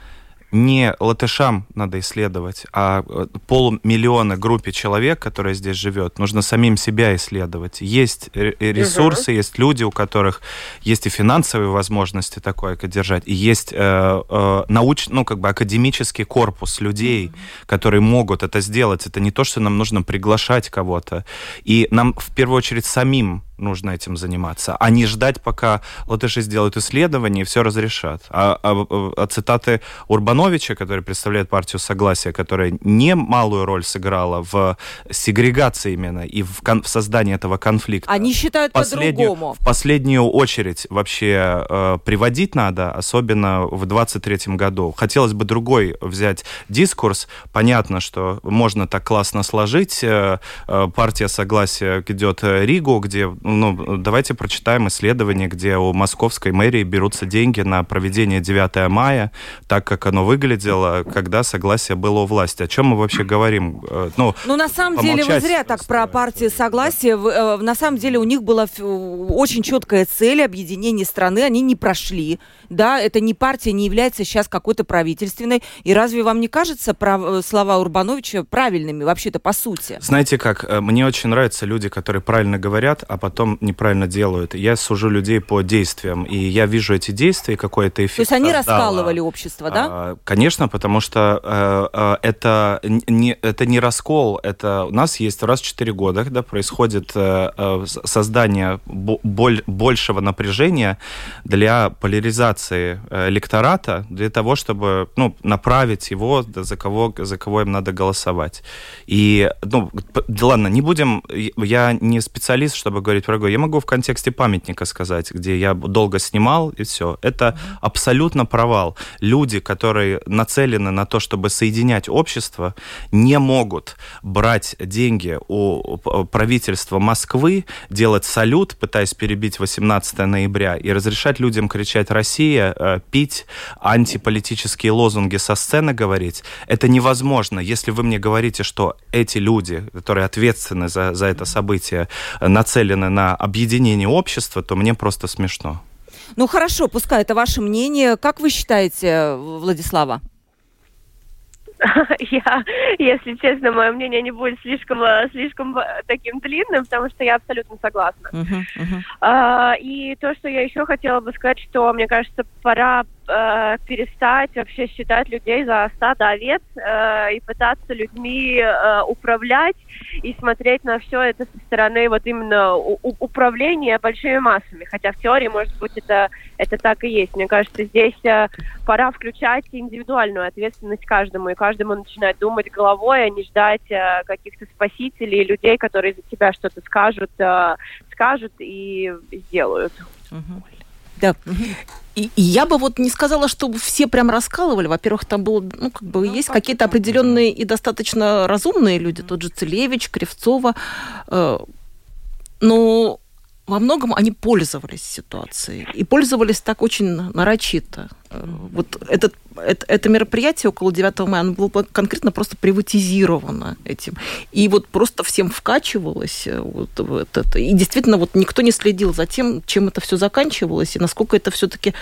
[0.51, 7.15] не латышам надо исследовать, а э, полмиллиона группе человек, которая здесь живет, нужно самим себя
[7.17, 7.81] исследовать.
[7.81, 9.37] Есть ресурсы, uh-huh.
[9.37, 10.41] есть люди, у которых
[10.83, 16.25] есть и финансовые возможности такое держать, и есть э, э, науч, ну, как бы академический
[16.25, 17.67] корпус людей, uh-huh.
[17.67, 19.07] которые могут это сделать.
[19.07, 21.25] Это не то, что нам нужно приглашать кого-то.
[21.65, 26.77] И нам в первую очередь самим нужно этим заниматься, а не ждать, пока латыши сделают
[26.77, 28.23] исследование и все разрешат.
[28.31, 34.77] А, а, а цитаты Урбановича, который представляет партию Согласия, которая немалую роль сыграла в
[35.11, 38.11] сегрегации именно и в, кон- в создании этого конфликта.
[38.11, 39.55] Они считают по-другому.
[39.59, 44.95] В последнюю очередь вообще э, приводить надо, особенно в 23 году.
[44.97, 47.29] Хотелось бы другой взять дискурс.
[47.53, 50.03] Понятно, что можно так классно сложить.
[50.03, 56.83] Э, э, партия Согласия идет Ригу, где ну, давайте прочитаем исследование, где у московской мэрии
[56.83, 59.33] берутся деньги на проведение 9 мая,
[59.67, 62.63] так как оно выглядело, когда согласие было у власти.
[62.63, 63.83] О чем мы вообще говорим?
[63.89, 67.17] Э, ну, ну на самом деле, вы зря так про партию согласия.
[67.17, 67.55] Да.
[67.55, 72.39] Э, на самом деле у них была очень четкая цель объединения страны, они не прошли.
[72.69, 75.63] Да, это не партия, не является сейчас какой-то правительственной.
[75.85, 76.97] И разве вам не кажется.
[76.99, 79.99] Э, слова Урбановича правильными вообще-то по сути?
[80.01, 84.55] Знаете как, мне очень нравятся люди, которые правильно говорят, а потом потом неправильно делают.
[84.55, 88.17] Я сужу людей по действиям, и я вижу эти действия, какой это эффект.
[88.17, 88.79] То есть они создало.
[88.79, 89.87] раскалывали общество, да?
[89.89, 95.45] А, конечно, потому что э, э, это, не, это не раскол, это у нас есть
[95.45, 100.99] раз в 4 года, когда происходит э, создание боль, большего напряжения
[101.45, 107.93] для поляризации электората, для того, чтобы ну, направить его, за кого, за кого им надо
[107.93, 108.65] голосовать.
[109.07, 109.91] И, ну,
[110.41, 111.23] ладно, не будем,
[111.57, 116.19] я не специалист, чтобы говорить дорогой, я могу в контексте памятника сказать, где я долго
[116.19, 117.19] снимал, и все.
[117.21, 117.79] Это mm-hmm.
[117.83, 118.97] абсолютно провал.
[119.21, 122.75] Люди, которые нацелены на то, чтобы соединять общество,
[123.13, 125.99] не могут брать деньги у
[126.33, 133.45] правительства Москвы, делать салют, пытаясь перебить 18 ноября, и разрешать людям кричать «Россия», э, пить
[133.81, 136.45] антиполитические лозунги со сцены говорить.
[136.67, 137.61] Это невозможно.
[137.61, 142.09] Если вы мне говорите, что эти люди, которые ответственны за, за это событие,
[142.41, 145.83] нацелены на объединение общества, то мне просто смешно.
[146.37, 148.17] Ну хорошо, пускай это ваше мнение.
[148.17, 150.21] Как вы считаете, Владислава?
[152.19, 152.65] Я,
[152.99, 157.37] если честно, мое мнение не будет слишком, э, слишком э, таким длинным, потому что я
[157.37, 158.31] абсолютно согласна.
[158.33, 159.01] Uh-huh, uh-huh.
[159.21, 164.51] А, и то, что я еще хотела бы сказать, что мне кажется, пора э, перестать
[164.57, 169.77] вообще считать людей за стадо овец э, и пытаться людьми э, управлять
[170.23, 174.85] и смотреть на все это со стороны вот именно у- управления большими массами.
[174.85, 177.35] Хотя в теории, может быть, это, это так и есть.
[177.37, 178.49] Мне кажется, здесь э,
[178.85, 184.67] пора включать индивидуальную ответственность каждому, и каждому начинать думать головой, а не ждать э, каких-то
[184.75, 187.77] спасителей, людей, которые за тебя что-то скажут, э,
[188.11, 189.93] скажут и сделают.
[190.31, 190.63] Угу.
[191.21, 191.35] Да.
[192.15, 194.89] И, и я бы вот не сказала, что все прям раскалывали.
[194.89, 199.43] Во-первых, там было, ну, как бы, ну, есть какие-то определенные и достаточно разумные люди, тот
[199.43, 200.75] же Целевич, Кривцова.
[201.29, 201.59] Э,
[202.61, 203.21] но
[203.69, 205.87] во многом они пользовались ситуацией.
[205.95, 208.09] И пользовались так очень нарочито.
[208.31, 214.15] Э, вот этот, это, это мероприятие около 9 мая, оно было конкретно просто приватизировано этим.
[214.53, 217.59] И вот просто всем вкачивалось э, вот, вот это.
[217.59, 221.51] И действительно вот никто не следил за тем, чем это все заканчивалось, и насколько это
[221.51, 221.95] все-таки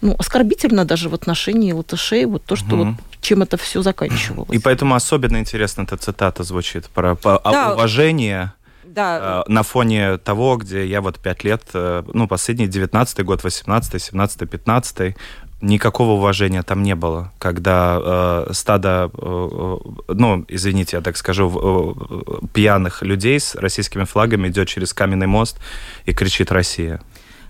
[0.00, 2.84] ну, оскорбительно даже в отношении латышей, вот то, что угу.
[2.84, 4.50] вот чем это все заканчивалось.
[4.50, 7.72] И поэтому особенно интересно эта цитата звучит про, про да.
[7.72, 8.52] уважение
[8.92, 9.44] да.
[9.46, 14.02] Э, на фоне того, где я вот пять лет, э, ну, последний 19 год, 18
[14.02, 15.16] 17 15
[15.62, 19.78] никакого уважения там не было, когда э, стадо, э,
[20.08, 25.58] ну, извините, я так скажу, э, пьяных людей с российскими флагами идет через каменный мост
[26.04, 27.00] и кричит «Россия».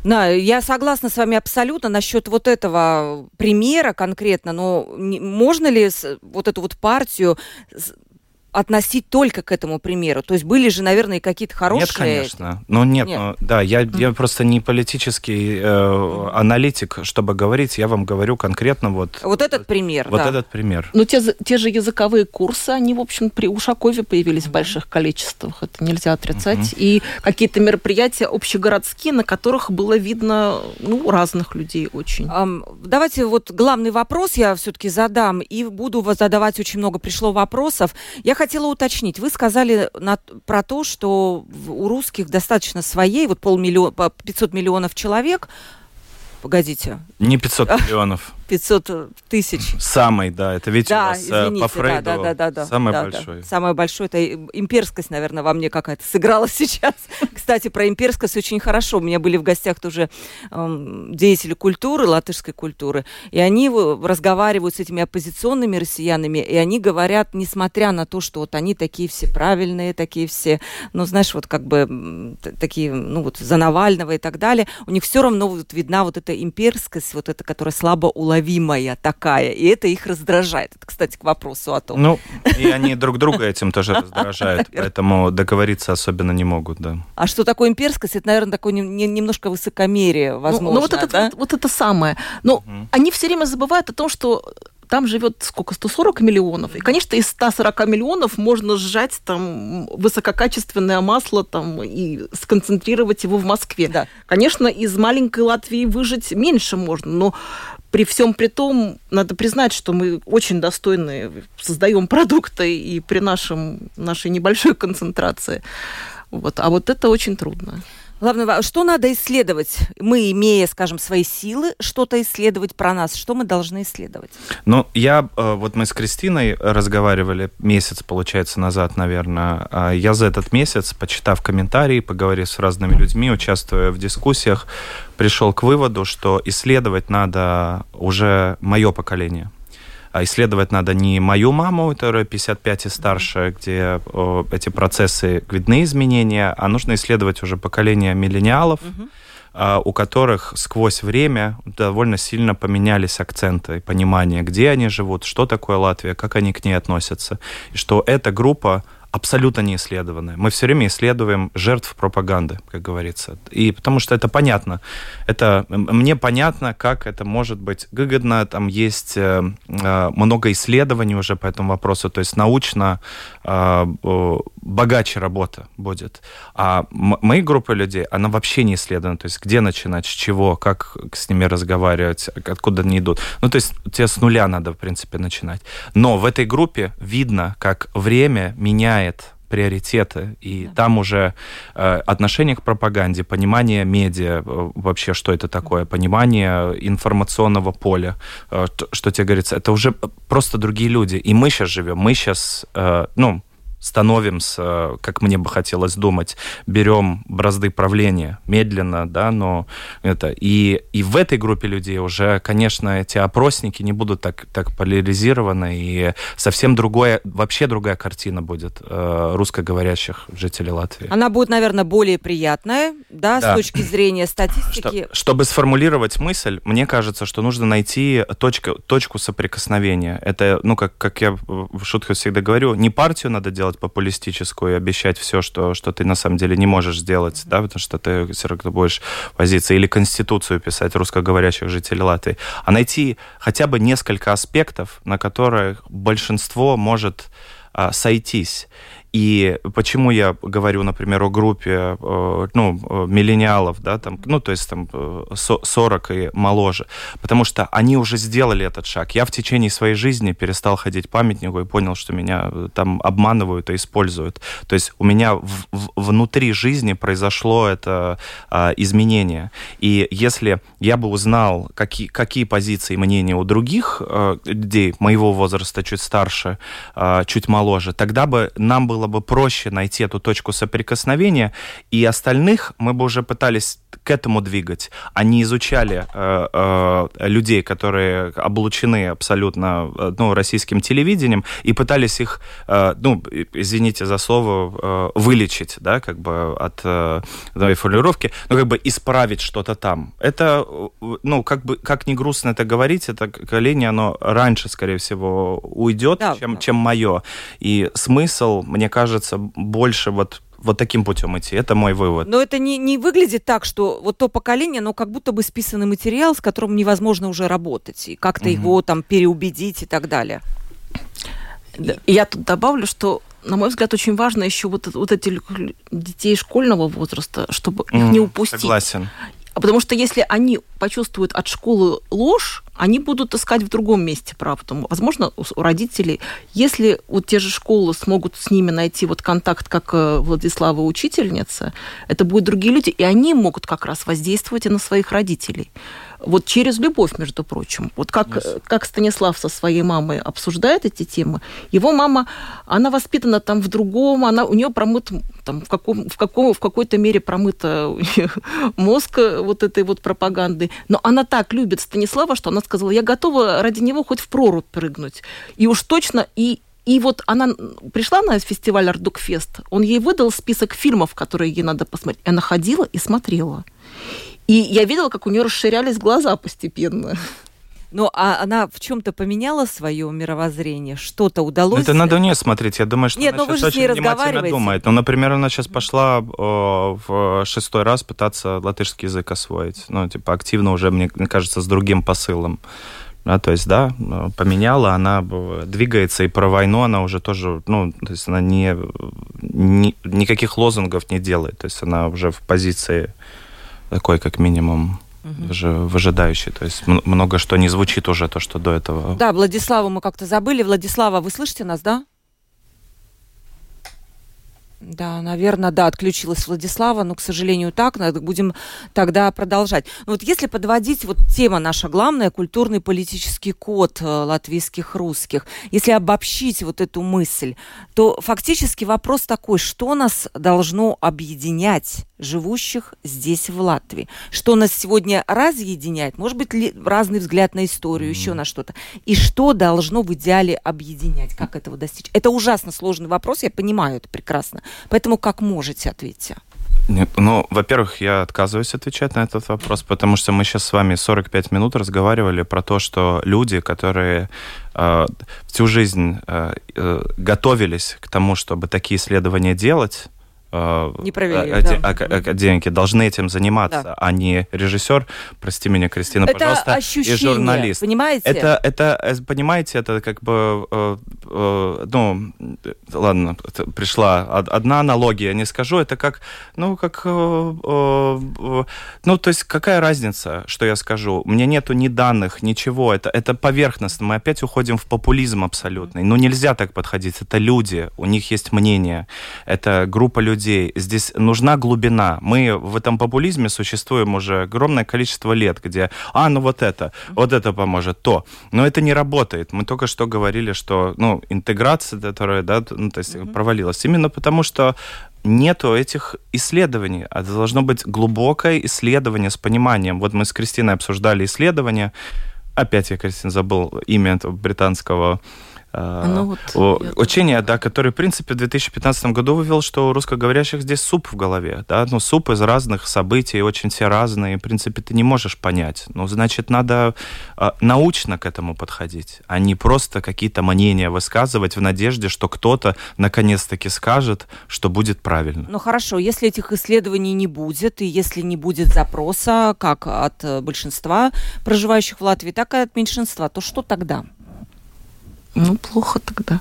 [0.05, 6.49] Да, я согласна с вами абсолютно насчет вот этого примера конкретно, но можно ли вот
[6.49, 7.39] эту вот партию
[8.53, 10.23] относить только к этому примеру?
[10.23, 11.87] То есть были же, наверное, какие-то хорошие...
[11.87, 12.63] Нет, конечно.
[12.69, 13.19] Но нет, нет.
[13.19, 18.91] Но, да, я, я просто не политический э, аналитик, чтобы говорить, я вам говорю конкретно
[18.91, 19.21] вот...
[19.23, 20.29] Вот этот пример, Вот да.
[20.29, 20.91] этот пример.
[20.93, 24.49] Ну, те, те же языковые курсы, они, в общем, при Ушакове появились mm.
[24.49, 26.59] в больших количествах, это нельзя отрицать.
[26.59, 26.77] Mm-hmm.
[26.77, 32.27] И какие-то мероприятия общегородские, на которых было видно, ну, разных людей очень.
[32.27, 37.95] Um, давайте вот главный вопрос я все-таки задам, и буду задавать очень много пришло вопросов.
[38.25, 39.21] Я хотела уточнить.
[39.21, 45.49] Вы сказали на, про то, что у русских достаточно своей, вот полмиллиона, 500 миллионов человек.
[46.43, 46.99] Погодите.
[47.21, 48.33] Не 500 миллионов.
[48.53, 49.75] 500 тысяч.
[49.81, 52.67] Самый, да, это ведь да, у нас э, извините, по Фрейду да, да, да, да,
[52.67, 53.41] самый да, большой.
[53.41, 53.47] Да.
[53.47, 56.93] Самый большой, это имперскость, наверное, во мне какая-то сыграла сейчас.
[57.33, 58.99] Кстати, про имперскость очень хорошо.
[58.99, 60.11] У меня были в гостях тоже
[60.51, 67.33] эм, деятели культуры, латышской культуры, и они разговаривают с этими оппозиционными россиянами, и они говорят,
[67.33, 70.61] несмотря на то, что вот они такие все правильные, такие все,
[70.93, 75.05] ну, знаешь, вот как бы такие, ну, вот за Навального и так далее, у них
[75.05, 79.67] все равно вот видна вот эта имперскость, вот эта, которая слабо уловима неуловимая такая, и
[79.67, 80.73] это их раздражает.
[80.77, 82.03] Это, кстати, к вопросу о том.
[82.03, 82.19] Ну,
[82.59, 86.99] и они друг друга этим тоже раздражают, поэтому договориться особенно не могут, да.
[87.15, 88.17] А что такое имперскость?
[88.17, 91.25] Это, наверное, такое немножко высокомерие, возможно, ну, ну вот, это, да?
[91.25, 92.17] вот, вот это самое.
[92.43, 92.89] Но угу.
[92.91, 94.43] они все время забывают о том, что
[94.93, 96.77] там живет сколько, 140 миллионов.
[96.77, 103.45] И, конечно, из 140 миллионов можно сжать там высококачественное масло там, и сконцентрировать его в
[103.47, 103.89] Москве.
[103.89, 104.07] Да.
[104.27, 107.35] Конечно, из маленькой Латвии выжить меньше можно, но
[107.93, 113.91] при всем при том, надо признать, что мы очень достойные создаем продукты и при нашем,
[113.97, 115.63] нашей небольшой концентрации.
[116.31, 116.59] Вот.
[116.59, 117.83] А вот это очень трудно.
[118.23, 119.79] Главное, что надо исследовать?
[119.99, 123.17] Мы, имея, скажем, свои силы, что-то исследовать про нас.
[123.17, 124.31] Что мы должны исследовать?
[124.65, 129.67] Ну, я, э, вот мы с Кристиной разговаривали месяц, получается, назад, наверное.
[129.73, 134.69] А я за этот месяц, почитав комментарии, поговорив с разными людьми, участвуя в дискуссиях,
[135.17, 139.51] пришел к выводу, что исследовать надо уже мое поколение–
[140.15, 144.01] исследовать надо не мою маму, которая 55 и старше, где
[144.51, 149.09] эти процессы видны изменения, а нужно исследовать уже поколение миллениалов, угу.
[149.55, 155.77] а, у которых сквозь время довольно сильно поменялись акценты, понимание, где они живут, что такое
[155.77, 157.39] Латвия, как они к ней относятся,
[157.73, 160.37] и что эта группа абсолютно не исследованное.
[160.37, 163.39] Мы все время исследуем жертв пропаганды, как говорится.
[163.51, 164.81] И потому что это понятно.
[165.27, 168.47] Это, мне понятно, как это может быть выгодно.
[168.47, 172.09] Там есть э, э много исследований уже по этому вопросу.
[172.09, 173.01] То есть научно
[173.45, 173.87] э,
[174.63, 176.23] богаче работа будет.
[176.55, 179.19] А мои группы людей, она вообще не исследована.
[179.19, 183.21] То есть где начинать, с чего, как с ними разговаривать, откуда они идут.
[183.43, 185.61] Ну, то есть тебе с нуля надо, в принципе, начинать.
[185.95, 190.75] Но в этой группе видно, как время меняет меняет приоритеты, и да.
[190.75, 191.35] там уже
[191.75, 198.15] э, отношение к пропаганде, понимание медиа, э, вообще, что это такое, понимание информационного поля,
[198.51, 199.93] э, что тебе говорится, это уже
[200.29, 201.17] просто другие люди.
[201.17, 203.43] И мы сейчас живем, мы сейчас, э, ну,
[203.83, 209.67] становимся, как мне бы хотелось думать, берем бразды правления медленно, да, но
[210.03, 214.77] это и, и в этой группе людей уже, конечно, эти опросники не будут так, так
[214.77, 221.09] поляризированы, и совсем другое, вообще другая картина будет э, русскоговорящих жителей Латвии.
[221.11, 223.53] Она будет, наверное, более приятная, да, да.
[223.53, 225.07] с точки зрения статистики.
[225.13, 230.21] Что, чтобы сформулировать мысль, мне кажется, что нужно найти точку, точку соприкосновения.
[230.23, 234.73] Это, ну, как, как я в шутках всегда говорю, не партию надо делать, делать популистическую
[234.73, 237.99] и обещать все, что, что ты на самом деле не можешь сделать, да, потому что
[237.99, 239.01] ты все равно будешь
[239.39, 245.83] возиться, или конституцию писать русскоговорящих жителей Латвии, а найти хотя бы несколько аспектов, на которых
[245.89, 247.31] большинство может
[247.73, 248.69] а, сойтись.
[249.13, 254.69] И почему я говорю, например, о группе, э, ну, миллениалов, да, там, ну, то есть
[254.69, 254.89] там
[255.35, 256.87] 40 и моложе,
[257.21, 259.15] потому что они уже сделали этот шаг.
[259.15, 263.75] Я в течение своей жизни перестал ходить памятнику и понял, что меня там обманывают и
[263.75, 264.41] используют.
[264.67, 268.19] То есть у меня в, в, внутри жизни произошло это
[268.51, 269.51] а, изменение.
[269.79, 275.33] И если я бы узнал, какие, какие позиции и мнения у других а, людей моего
[275.33, 276.59] возраста, чуть старше,
[276.95, 281.53] а, чуть моложе, тогда бы нам было бы проще найти эту точку соприкосновения,
[281.91, 284.91] и остальных мы бы уже пытались к этому двигать.
[285.15, 292.41] Они изучали э, э, людей, которые облучены абсолютно э, ну, российским телевидением, и пытались их,
[292.69, 293.23] э, ну,
[293.53, 297.21] извините за слово, э, вылечить, да, как бы от э,
[297.55, 300.15] формулировки, ну, как бы исправить что-то там.
[300.19, 304.97] Это, э, ну, как бы, как не грустно это говорить, это поколение, оно раньше, скорее
[304.97, 306.61] всего, уйдет, да, чем, да.
[306.61, 307.23] чем мое.
[307.61, 311.57] И смысл, мне кажется, больше вот вот таким путем идти.
[311.57, 312.29] Это мой вывод.
[312.29, 315.87] Но это не, не выглядит так, что вот то поколение, оно как будто бы списанный
[315.87, 318.53] материал, с которым невозможно уже работать, и как-то угу.
[318.53, 320.41] его там переубедить и так далее.
[321.77, 321.97] Да.
[322.07, 325.41] Я тут добавлю, что на мой взгляд, очень важно еще вот, вот эти
[325.91, 328.61] детей школьного возраста, чтобы mm, их не упустить.
[328.61, 329.09] Согласен.
[329.55, 334.87] Потому что если они почувствуют от школы ложь, они будут искать в другом месте правду.
[334.89, 336.21] Возможно, у родителей,
[336.55, 341.75] если вот те же школы смогут с ними найти вот контакт, как э, Владислава учительница,
[342.09, 345.71] это будут другие люди, и они могут как раз воздействовать и на своих родителей
[346.27, 347.91] вот через любовь, между прочим.
[347.97, 348.63] Вот как, yes.
[348.67, 352.27] как Станислав со своей мамой обсуждает эти темы, его мама,
[352.67, 355.11] она воспитана там в другом, она, у нее промыт,
[355.45, 357.95] там, в, каком, в, каком, в какой-то мере промыта
[358.77, 363.63] мозг вот этой вот пропаганды, но она так любит Станислава, что она сказала, я готова
[363.63, 365.23] ради него хоть в прорубь прыгнуть.
[365.57, 367.49] И уж точно, и и вот она
[367.93, 372.27] пришла на фестиваль Ардукфест, он ей выдал список фильмов, которые ей надо посмотреть.
[372.27, 373.65] Она ходила и смотрела.
[374.47, 377.17] И я видела, как у нее расширялись глаза постепенно.
[377.93, 380.97] Ну, а она в чем-то поменяла свое мировоззрение?
[380.97, 381.83] Что-то удалось?
[381.83, 382.79] Это надо у нее смотреть.
[382.79, 384.87] Я думаю, что Нет, она ну сейчас очень внимательно думает.
[384.87, 386.23] Ну, например, она сейчас пошла э,
[387.07, 389.85] в шестой раз пытаться латышский язык освоить.
[389.89, 392.59] Ну, типа, активно уже, мне кажется, с другим посылом.
[393.25, 393.93] Да, то есть, да,
[394.37, 395.23] поменяла, она
[395.65, 398.77] двигается, и про войну она уже тоже, ну, то есть она не,
[399.41, 403.15] не никаких лозунгов не делает, то есть она уже в позиции
[403.93, 405.87] такой, как минимум, угу.
[405.87, 406.51] выжидающий.
[406.51, 409.17] То есть много что не звучит уже, то, что до этого.
[409.17, 410.63] Да, Владиславу мы как-то забыли.
[410.63, 412.05] Владислава, вы слышите нас, да?
[414.83, 418.53] Да, наверное, да, отключилась Владислава, но, к сожалению, так, надо будем
[418.95, 419.85] тогда продолжать.
[420.07, 425.93] Но вот если подводить, вот тема наша главная, культурный политический код э, латвийских русских, если
[425.93, 427.55] обобщить вот эту мысль,
[427.95, 434.09] то фактически вопрос такой, что нас должно объединять, живущих здесь, в Латвии?
[434.31, 436.19] Что нас сегодня разъединяет?
[436.19, 438.15] Может быть, ли, разный взгляд на историю, mm-hmm.
[438.15, 438.75] еще на что-то.
[439.07, 441.35] И что должно в идеале объединять?
[441.37, 442.11] Как этого достичь?
[442.13, 444.63] Это ужасно сложный вопрос, я понимаю это прекрасно.
[444.89, 446.37] Поэтому как можете, ответьте.
[446.89, 450.97] Нет, ну, во-первых, я отказываюсь отвечать на этот вопрос, потому что мы сейчас с вами
[450.97, 454.29] 45 минут разговаривали про то, что люди, которые
[454.75, 455.07] э,
[455.47, 460.09] всю жизнь э, э, готовились к тому, чтобы такие исследования делать,
[460.53, 461.89] не провели, ади- да.
[461.89, 463.95] академики должны этим заниматься, да.
[463.95, 465.07] а не режиссер,
[465.41, 467.81] прости меня, Кристина, это пожалуйста, ощущение, и журналист.
[467.81, 468.29] Понимаете?
[468.29, 470.97] Это, это, э, понимаете, это как бы, э,
[471.31, 472.33] э, ну,
[472.93, 473.37] ладно,
[473.75, 476.21] пришла одна аналогия, не скажу, это как,
[476.57, 478.65] ну, как, э, э,
[479.05, 481.23] ну, то есть какая разница, что я скажу?
[481.25, 486.03] Мне нету ни данных, ничего, это, это поверхностно, мы опять уходим в популизм абсолютный.
[486.03, 489.07] Ну, нельзя так подходить, это люди, у них есть мнение,
[489.47, 490.73] это группа людей, людей.
[490.77, 492.19] Здесь нужна глубина.
[492.21, 497.33] Мы в этом популизме существуем уже огромное количество лет, где, а, ну вот это, вот
[497.33, 498.25] это поможет, то.
[498.53, 499.53] Но это не работает.
[499.53, 503.33] Мы только что говорили, что, ну, интеграция, которая, да, ну, то есть mm-hmm.
[503.33, 503.85] провалилась.
[503.85, 504.75] Именно потому, что
[505.25, 507.07] нету этих исследований.
[507.11, 510.01] А должно быть глубокое исследование с пониманием.
[510.01, 511.93] Вот мы с Кристиной обсуждали исследования.
[512.55, 515.21] Опять я, Кристина, забыл имя этого британского
[515.73, 520.81] ну, вот, учение, да, который, в принципе, в 2015 году вывел, что у русскоговорящих здесь
[520.81, 524.95] суп в голове, да, ну, суп из разных событий, очень все разные, в принципе, ты
[524.95, 525.85] не можешь понять.
[525.95, 526.95] Ну, значит, надо
[527.37, 532.77] а, научно к этому подходить, а не просто какие-то мнения высказывать в надежде, что кто-то
[532.97, 535.47] наконец-таки скажет, что будет правильно.
[535.49, 541.13] Ну, хорошо, если этих исследований не будет, и если не будет запроса, как от большинства
[541.45, 544.05] проживающих в Латвии, так и от меньшинства, то что тогда?
[545.35, 546.41] Ну, плохо тогда.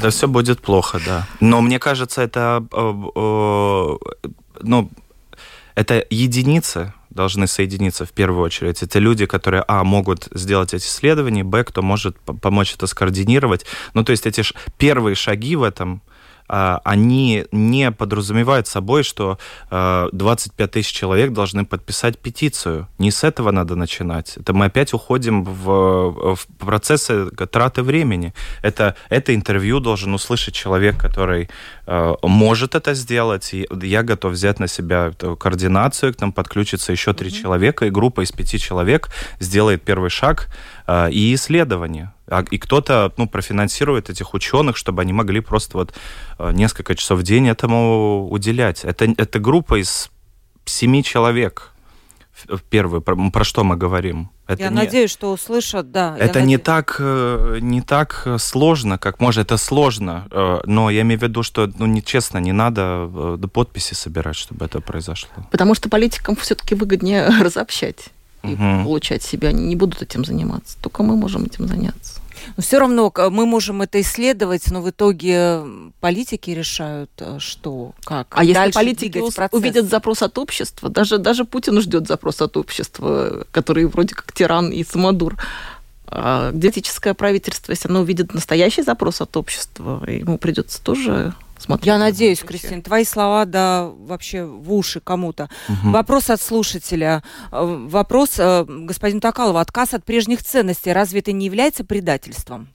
[0.00, 1.26] Да все будет плохо, да.
[1.40, 4.30] Но мне кажется, это, э, э,
[4.62, 4.90] ну,
[5.74, 8.82] это единицы должны соединиться в первую очередь.
[8.82, 13.64] Это люди, которые, а, могут сделать эти исследования, б, кто может помочь это скоординировать.
[13.94, 14.42] Ну, то есть эти
[14.78, 16.02] первые шаги в этом,
[16.46, 19.38] они не подразумевают собой, что
[19.70, 22.86] 25 а, тысяч человек должны подписать петицию.
[22.98, 24.36] Не с этого надо начинать.
[24.36, 28.34] Это мы опять уходим в, в процессы траты времени.
[28.62, 31.48] Это, это интервью должен услышать человек, который
[31.86, 33.54] а, может это сделать.
[33.54, 37.42] И я готов взять на себя координацию, к нам подключится еще три mm-hmm.
[37.42, 39.08] человека, и группа из пяти человек
[39.40, 40.48] сделает первый шаг
[40.86, 42.12] и исследование.
[42.26, 45.94] А, и кто-то ну, профинансирует этих ученых, чтобы они могли просто вот
[46.38, 48.84] э, несколько часов в день этому уделять.
[48.84, 50.10] Это, это группа из
[50.64, 51.72] семи человек.
[52.70, 54.30] Первый, про, про что мы говорим?
[54.46, 56.16] Это я не, надеюсь, что услышат, да.
[56.18, 59.46] Это не так, э, не так сложно, как может.
[59.46, 63.94] Это сложно, э, но я имею в виду, что, ну, нечестно, не надо до подписи
[63.94, 65.30] собирать, чтобы это произошло.
[65.50, 68.13] Потому что политикам все-таки выгоднее разобщать
[68.44, 68.84] и угу.
[68.84, 69.48] получать себя.
[69.48, 70.76] Они не будут этим заниматься.
[70.80, 72.20] Только мы можем этим заняться.
[72.56, 75.62] Но все равно мы можем это исследовать, но в итоге
[76.00, 78.28] политики решают, э, что, как.
[78.30, 79.22] А если политики
[79.52, 84.70] увидят запрос от общества, даже, даже Путин ждет запрос от общества, который вроде как тиран
[84.70, 85.36] и самодур.
[86.06, 91.86] А демократическое правительство, если оно увидит настоящий запрос от общества, ему придется тоже смотреть.
[91.86, 95.48] Я надеюсь, Кристина, твои слова, да, вообще в уши кому-то.
[95.68, 95.90] Угу.
[95.90, 97.22] Вопрос от слушателя.
[97.50, 102.73] Э, вопрос, э, господин Токалова, отказ от прежних ценностей, разве это не является предательством?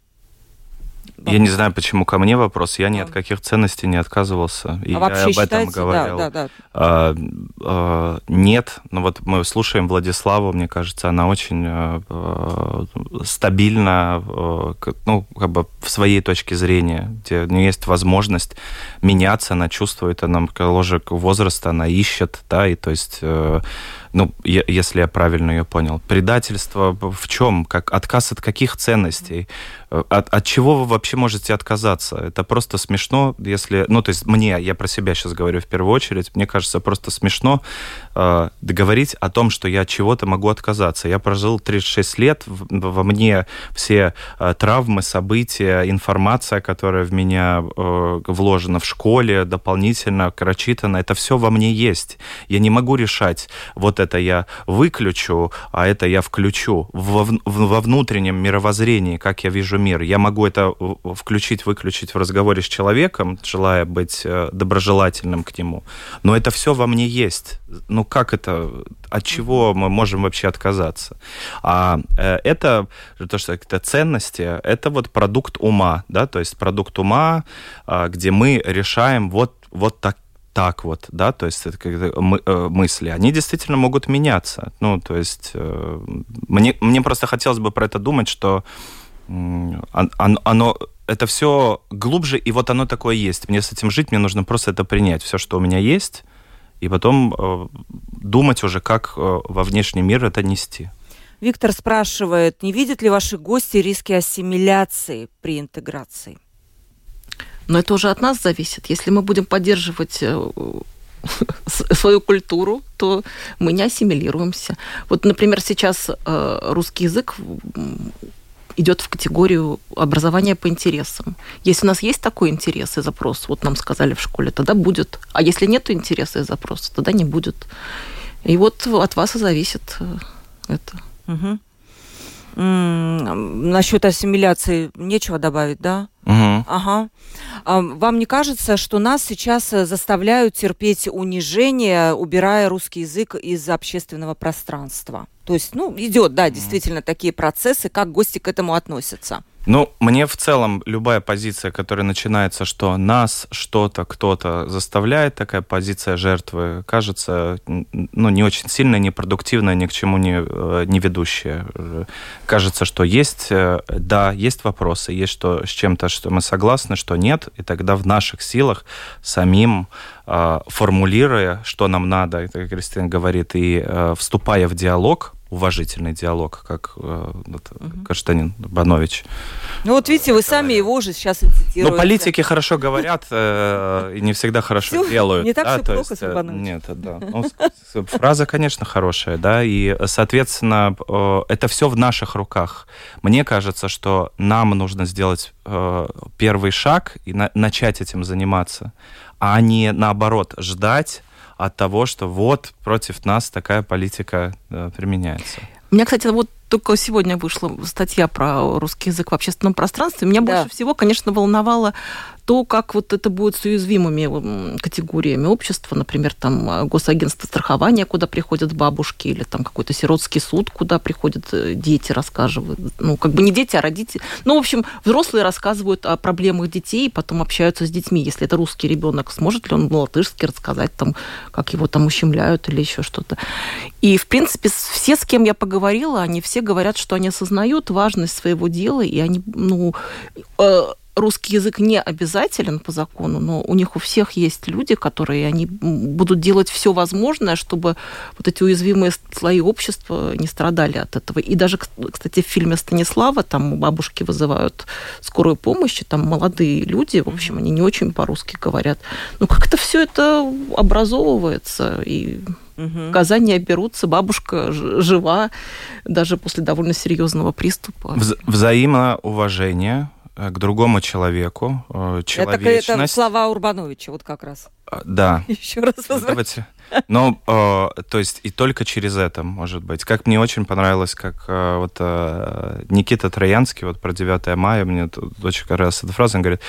[1.25, 2.79] Я не знаю, почему ко мне вопрос.
[2.79, 4.79] Я ни от каких ценностей не отказывался.
[4.85, 5.55] И а вообще я об считаете?
[5.55, 6.17] этом говорил.
[6.17, 6.49] Да, да, да.
[6.73, 7.15] А,
[7.63, 12.85] а, нет, но вот мы слушаем Владиславу, мне кажется, она очень а,
[13.23, 14.73] стабильна, а,
[15.05, 18.55] ну, как бы в своей точке зрения, где у нее есть возможность
[19.01, 23.21] меняться, она чувствует, она ложек возраста, она ищет, да, и то есть
[24.13, 26.01] ну, я, если я правильно ее понял.
[26.07, 27.65] Предательство в чем?
[27.65, 29.47] Как отказ от каких ценностей?
[29.91, 32.17] Э, от, от чего вы вообще можете отказаться?
[32.17, 33.85] Это просто смешно, если...
[33.87, 37.11] Ну, то есть мне, я про себя сейчас говорю в первую очередь, мне кажется просто
[37.11, 37.61] смешно
[38.15, 41.07] э, договорить о том, что я от чего-то могу отказаться.
[41.07, 47.63] Я прожил 36 лет, в, во мне все э, травмы, события, информация, которая в меня
[47.63, 52.17] э, вложена в школе, дополнительно прочитана, это все во мне есть.
[52.47, 56.89] Я не могу решать, вот это я выключу, а это я включу.
[56.93, 60.73] Во, во внутреннем мировоззрении, как я вижу мир, я могу это
[61.15, 65.83] включить, выключить в разговоре с человеком, желая быть э, доброжелательным к нему.
[66.23, 67.58] Но это все во мне есть.
[67.87, 68.69] Ну как это?
[69.09, 71.17] От чего мы можем вообще отказаться?
[71.63, 72.87] А э, это
[73.29, 77.43] то, что это ценности, это вот продукт ума, да, то есть продукт ума,
[77.85, 80.17] а, где мы решаем вот вот так
[80.53, 84.73] так вот, да, то есть это как мы, э, мысли, они действительно могут меняться.
[84.79, 85.99] Ну, то есть э,
[86.47, 88.63] мне, мне просто хотелось бы про это думать, что
[89.27, 93.47] оно, оно это все глубже, и вот оно такое есть.
[93.49, 96.23] Мне с этим жить, мне нужно просто это принять, все, что у меня есть,
[96.81, 97.67] и потом э,
[98.21, 100.89] думать уже, как э, во внешний мир это нести.
[101.41, 106.37] Виктор спрашивает, не видят ли ваши гости риски ассимиляции при интеграции?
[107.67, 108.89] Но это уже от нас зависит.
[108.89, 110.51] Если мы будем поддерживать э,
[111.67, 113.23] свою культуру, то
[113.59, 114.77] мы не ассимилируемся.
[115.09, 117.35] Вот, например, сейчас э, русский язык
[118.79, 121.35] идет в категорию образования по интересам.
[121.65, 125.19] Если у нас есть такой интерес и запрос, вот нам сказали в школе, тогда будет.
[125.33, 127.67] А если нет интереса и запроса, тогда не будет.
[128.45, 130.17] И вот от вас и зависит э,
[130.69, 130.97] это.
[131.27, 131.59] Угу.
[132.55, 136.07] Насчет ассимиляции нечего добавить, да?
[136.29, 136.65] Угу.
[136.67, 137.09] Ага.
[137.65, 144.35] Вам не кажется, что нас сейчас э, заставляют терпеть унижение, убирая русский язык из общественного
[144.35, 145.25] пространства?
[145.45, 147.89] То есть, ну, идет, да, действительно, такие процессы.
[147.89, 149.43] Как гости к этому относятся?
[149.65, 156.17] Ну, мне в целом любая позиция, которая начинается, что нас что-то, кто-то заставляет, такая позиция
[156.17, 161.65] жертвы, кажется, ну, не очень сильная, непродуктивная, ни к чему не, э, не ведущая.
[162.45, 167.15] Кажется, что есть, э, да, есть вопросы, есть что, с чем-то, что мы согласны, что
[167.15, 168.85] нет, и тогда в наших силах
[169.21, 169.87] самим
[170.27, 176.91] э, формулируя, что нам надо, это Кристина говорит, и вступая в диалог, уважительный диалог, как
[176.97, 177.71] э, вот,
[178.05, 179.23] Каштанин Банович.
[179.83, 181.91] Ну вот видите, вы сами его же сейчас и цитируете.
[181.91, 185.45] Ну, политики хорошо говорят э, и не всегда хорошо Всё, делают.
[185.45, 186.63] не так да, то плохо есть, с э, Ивановичем.
[186.63, 187.19] Нет, да.
[187.19, 187.53] Ну, с-
[187.93, 192.87] с- фраза, конечно, хорошая, да, и, соответственно, э, это все в наших руках.
[193.23, 198.93] Мне кажется, что нам нужно сделать э, первый шаг и на- начать этим заниматься,
[199.39, 201.23] а не, наоборот, ждать
[201.59, 205.59] от того, что вот против нас такая политика э, применяется.
[205.91, 210.27] У меня, кстати, вот только сегодня вышла статья про русский язык в общественном пространстве.
[210.27, 210.61] Меня Да.
[210.61, 211.93] больше всего, конечно, волновало
[212.49, 218.25] то, как вот это будет с уязвимыми категориями общества, например, там э, госагентство страхования, куда
[218.25, 222.79] приходят бабушки, или там какой-то сиротский суд, куда приходят э, дети, рассказывают.
[222.97, 224.23] Ну, как бы не дети, а родители.
[224.45, 228.23] Ну, в общем, взрослые рассказывают о проблемах детей, и потом общаются с детьми.
[228.23, 231.15] Если это русский ребенок, сможет ли он латышский рассказать, там,
[231.51, 233.37] как его там ущемляют или еще что-то.
[234.01, 238.35] И, в принципе, все, с кем я поговорила, они все говорят, что они осознают важность
[238.35, 239.93] своего дела, и они, ну,
[240.57, 240.81] э,
[241.19, 245.65] русский язык не обязателен по закону, но у них у всех есть люди, которые они
[245.65, 247.95] будут делать все возможное, чтобы
[248.37, 251.39] вот эти уязвимые слои общества не страдали от этого.
[251.39, 254.85] И даже, кс- кстати, в фильме Станислава там бабушки вызывают
[255.21, 258.99] скорую помощь, и там молодые люди, в общем, они не очень по-русски говорят.
[259.39, 260.45] Ну, как-то все это
[260.77, 262.39] образовывается, и
[262.77, 263.07] Мгм.
[263.07, 265.49] показания берутся, бабушка ж- жива
[266.05, 268.15] даже после довольно серьезного приступа.
[268.17, 270.09] Вз- взаимоуважение
[270.49, 272.89] к другому человеку, э, Это, человечность.
[272.89, 274.69] это слова Урбановича, вот как раз.
[274.91, 276.25] А, Да, Еще раз возвращаюсь.
[276.27, 276.67] давайте.
[277.07, 280.03] Но, э, то есть, и только через это, может быть.
[280.05, 285.07] Как мне очень понравилось, как э, вот э, Никита Троянский, вот про 9 мая, мне
[285.07, 286.61] тут очень раз эта фраза, он говорит,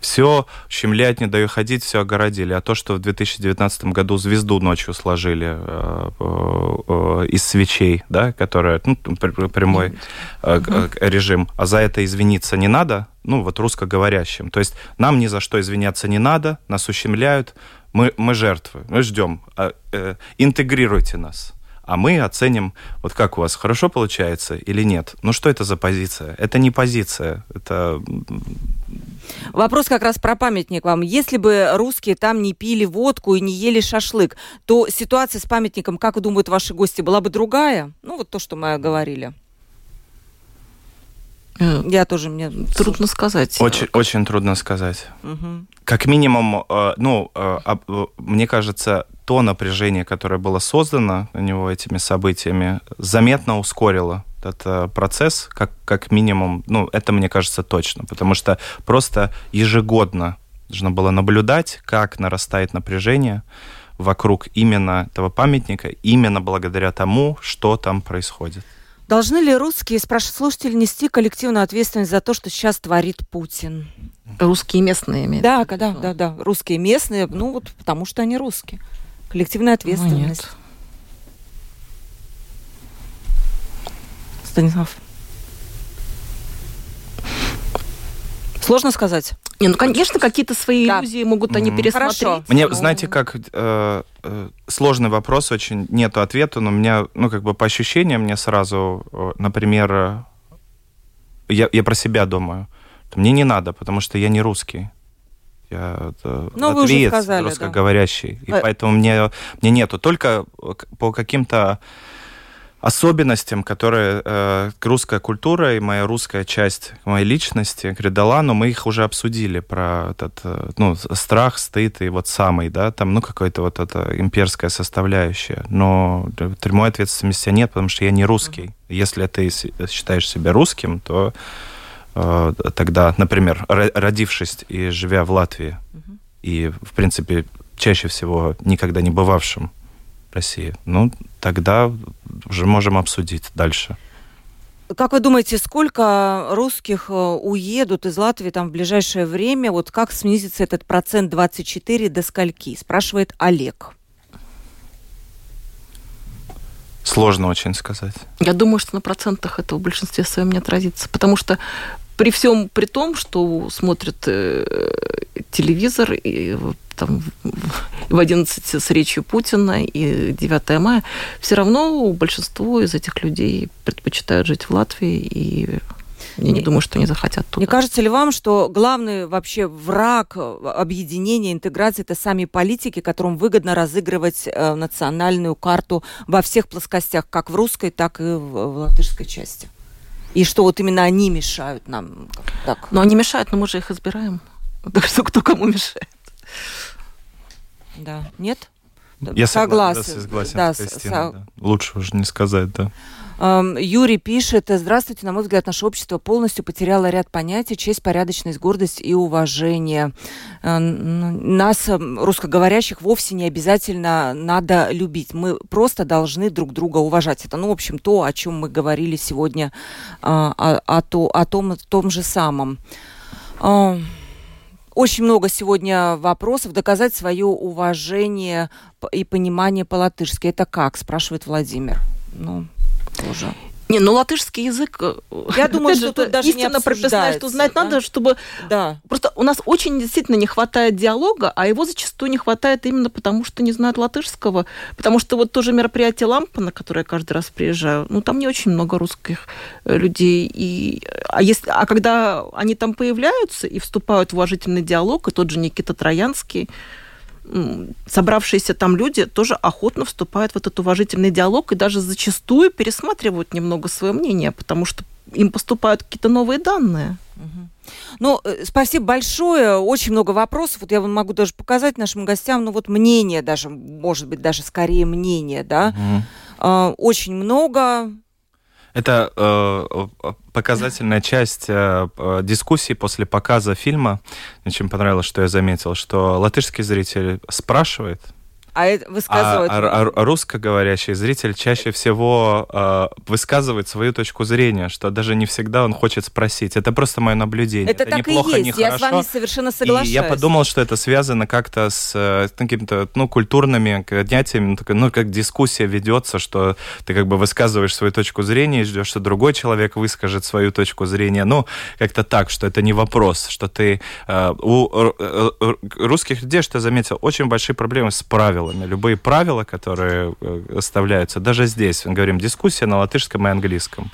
[0.00, 2.52] все щемлять, не даю ходить, все огородили.
[2.54, 8.32] А то, что в 2019 году звезду ночью сложили э, э, э, из свечей, да,
[8.32, 9.92] которая, ну, пр- прямой
[10.42, 14.50] э, к- режим, а за это извиниться не надо, ну, вот русскоговорящим.
[14.50, 17.54] То есть нам ни за что извиняться не надо, нас ущемляют,
[17.92, 21.52] мы, мы жертвы, мы ждем, а, э, интегрируйте нас.
[21.82, 22.72] А мы оценим,
[23.02, 25.14] вот как у вас, хорошо получается или нет.
[25.22, 26.34] Ну что это за позиция?
[26.38, 28.02] Это не позиция, это
[29.52, 31.02] Вопрос как раз про памятник вам.
[31.02, 35.98] Если бы русские там не пили водку и не ели шашлык, то ситуация с памятником,
[35.98, 37.92] как думают ваши гости, была бы другая?
[38.02, 39.34] Ну, вот то, что мы говорили.
[41.58, 42.50] Я тоже, мне...
[42.50, 43.60] Трудно сказать.
[43.60, 45.06] очень, очень трудно сказать.
[45.22, 45.66] Мгм.
[45.84, 51.70] Как минимум, э, ну, э, э, мне кажется, то напряжение, которое было создано на него
[51.70, 58.34] этими событиями, заметно ускорило этот процесс, как, как минимум, ну, это мне кажется точно, потому
[58.34, 60.36] что просто ежегодно
[60.68, 63.42] нужно было наблюдать, как нарастает напряжение
[63.98, 68.64] вокруг именно этого памятника, именно благодаря тому, что там происходит.
[69.08, 73.90] Должны ли русские, спрашивают слушатели, нести коллективную ответственность за то, что сейчас творит Путин?
[74.38, 75.42] Русские местные имеют.
[75.42, 76.36] Да, да, да, да.
[76.38, 78.82] Русские местные, ну вот потому что они русские.
[79.30, 80.42] Коллективная ответственность.
[80.42, 80.48] нет.
[84.44, 84.94] Станислав.
[88.60, 89.32] Сложно сказать.
[89.60, 91.00] Не, ну, конечно, какие-то свои Да.
[91.00, 92.18] иллюзии могут они пересмотреть.
[92.20, 92.44] Хорошо.
[92.48, 97.28] Мне, но- знаете, как э, э, сложный вопрос, очень нету ответа, но у меня, ну,
[97.28, 100.22] как бы по ощущениям мне сразу, э, например, э,
[101.48, 102.66] я, я про себя думаю,
[103.16, 104.90] мне не надо, потому что я не русский.
[105.70, 107.48] Я э, Ну, вы уже латвиец, сказали, да.
[107.48, 108.38] русскоговорящий.
[108.46, 108.60] И Э.
[108.62, 109.30] поэтому мне,
[109.60, 109.98] мне нету.
[109.98, 110.44] Только
[110.98, 111.78] по каким-то
[112.80, 119.04] особенностям, которые э, русская культура и моя русская часть моей личности, Гридалану, мы их уже
[119.04, 123.80] обсудили про этот, э, ну, страх, стыд и вот самый, да, там, ну, какая-то вот
[123.80, 125.64] эта имперская составляющая.
[125.68, 128.70] Но э, прямой ответственности нет, потому что я не русский.
[128.88, 131.32] Если ты считаешь себя русским, то
[132.14, 135.76] э, тогда, например, ро- родившись и живя в Латвии,
[136.42, 137.44] и, в принципе,
[137.76, 139.72] чаще всего никогда не бывавшим
[140.32, 141.92] России, ну, тогда
[142.46, 143.96] уже можем обсудить дальше.
[144.96, 149.70] Как вы думаете, сколько русских э, уедут из Латвии там в ближайшее время?
[149.70, 152.74] Вот как снизится этот процент 24 до скольки?
[152.74, 153.92] Спрашивает Олег.
[157.02, 158.14] Сложно очень сказать.
[158.40, 161.08] Я думаю, что на процентах это в большинстве своем не отразится.
[161.10, 161.58] Потому что
[162.16, 164.64] при всем при том, что смотрят э,
[165.50, 166.56] телевизор и
[166.98, 171.02] там в- в 11 с речью Путина и 9 мая,
[171.40, 175.78] все равно большинство из этих людей предпочитают жить в Латвии и
[176.36, 177.62] Я не думаю, что они захотят туда.
[177.62, 183.74] Не кажется ли вам, что главный вообще враг объединения, интеграции– это сами политики, которым выгодно
[183.74, 189.26] разыгрывать э, национальную карту во всех плоскостях, как в русской, так и в, в латышской
[189.26, 189.68] части?
[190.34, 192.28] И что вот именно они мешают нам?
[192.66, 192.88] Так.
[192.92, 194.40] Но они мешают, но мы же их избираем.
[194.92, 196.08] Так что кто кому мешает?
[197.98, 198.30] Да.
[198.38, 198.70] Нет?
[199.20, 200.02] Я согласен.
[200.14, 201.32] Да, согласен да, с Кристиной, со...
[201.32, 201.46] да.
[201.60, 202.90] Лучше уже не сказать, да.
[203.40, 209.00] Юрий пишет, здравствуйте, на мой взгляд, наше общество полностью потеряло ряд понятий, честь, порядочность, гордость
[209.00, 210.10] и уважение.
[210.64, 215.34] Нас, русскоговорящих, вовсе не обязательно надо любить.
[215.34, 217.44] Мы просто должны друг друга уважать.
[217.44, 219.72] Это, ну, в общем, то, о чем мы говорили сегодня,
[220.20, 222.78] а, о, о, о том, о том же самом.
[224.98, 226.72] Очень много сегодня вопросов.
[226.72, 228.68] Доказать свое уважение
[229.12, 230.48] и понимание по-латышски.
[230.48, 232.00] Это как, спрашивает Владимир.
[232.32, 232.66] Ну,
[233.16, 233.54] тоже.
[233.88, 235.14] Не, ну латышский язык, э,
[235.56, 237.84] я думаю, что тут даже истинно не прописано, что знать да?
[237.84, 238.36] надо, чтобы...
[238.68, 238.98] Да.
[239.08, 243.44] Просто у нас очень действительно не хватает диалога, а его зачастую не хватает именно потому,
[243.44, 244.66] что не знают латышского.
[244.96, 248.46] Потому что вот тоже мероприятие «Лампа», на которое я каждый раз приезжаю, ну, там не
[248.46, 249.46] очень много русских
[249.84, 250.50] э, людей.
[250.52, 251.02] И...
[251.28, 251.70] А, если...
[251.70, 256.68] а когда они там появляются и вступают в уважительный диалог, и тот же Никита Троянский,
[258.06, 263.88] собравшиеся там люди тоже охотно вступают в этот уважительный диалог и даже зачастую пересматривают немного
[263.88, 267.16] свое мнение, потому что им поступают какие-то новые данные.
[268.18, 269.78] Ну, э, спасибо большое.
[269.78, 270.82] Очень много вопросов.
[270.82, 274.62] Вот я вам могу даже показать нашим гостям, ну вот мнение даже, может быть, даже
[274.62, 275.94] скорее мнение, да.
[276.58, 276.94] Угу.
[276.98, 278.10] Очень много.
[278.98, 282.08] Это э, показательная часть э,
[282.42, 284.18] дискуссии после показа фильма.
[284.64, 288.20] Мне очень понравилось, что я заметил, что латышский зритель спрашивает,
[288.74, 289.70] а это высказывает...
[289.70, 295.46] А, а, а русскоговорящий зритель чаще всего а, высказывает свою точку зрения, что даже не
[295.46, 296.76] всегда он хочет спросить.
[296.76, 297.90] Это просто мое наблюдение.
[297.90, 298.78] Это, это так неплохо, и есть.
[298.78, 300.08] Не я с вами совершенно соглашаюсь.
[300.08, 305.10] И я подумал, что это связано как-то с, с какими-то ну, культурными понятиями, ну, ну,
[305.10, 309.54] как дискуссия ведется, что ты как бы высказываешь свою точку зрения и ждешь, что другой
[309.54, 311.44] человек выскажет свою точку зрения.
[311.44, 311.66] Ну,
[311.98, 314.00] как-то так, что это не вопрос, что ты...
[314.26, 314.88] Э, у
[315.18, 318.86] э, русских людей, что я заметил, очень большие проблемы с правилами правилами.
[318.86, 324.10] Любые правила, которые э, оставляются, даже здесь, мы говорим, дискуссия на латышском и английском.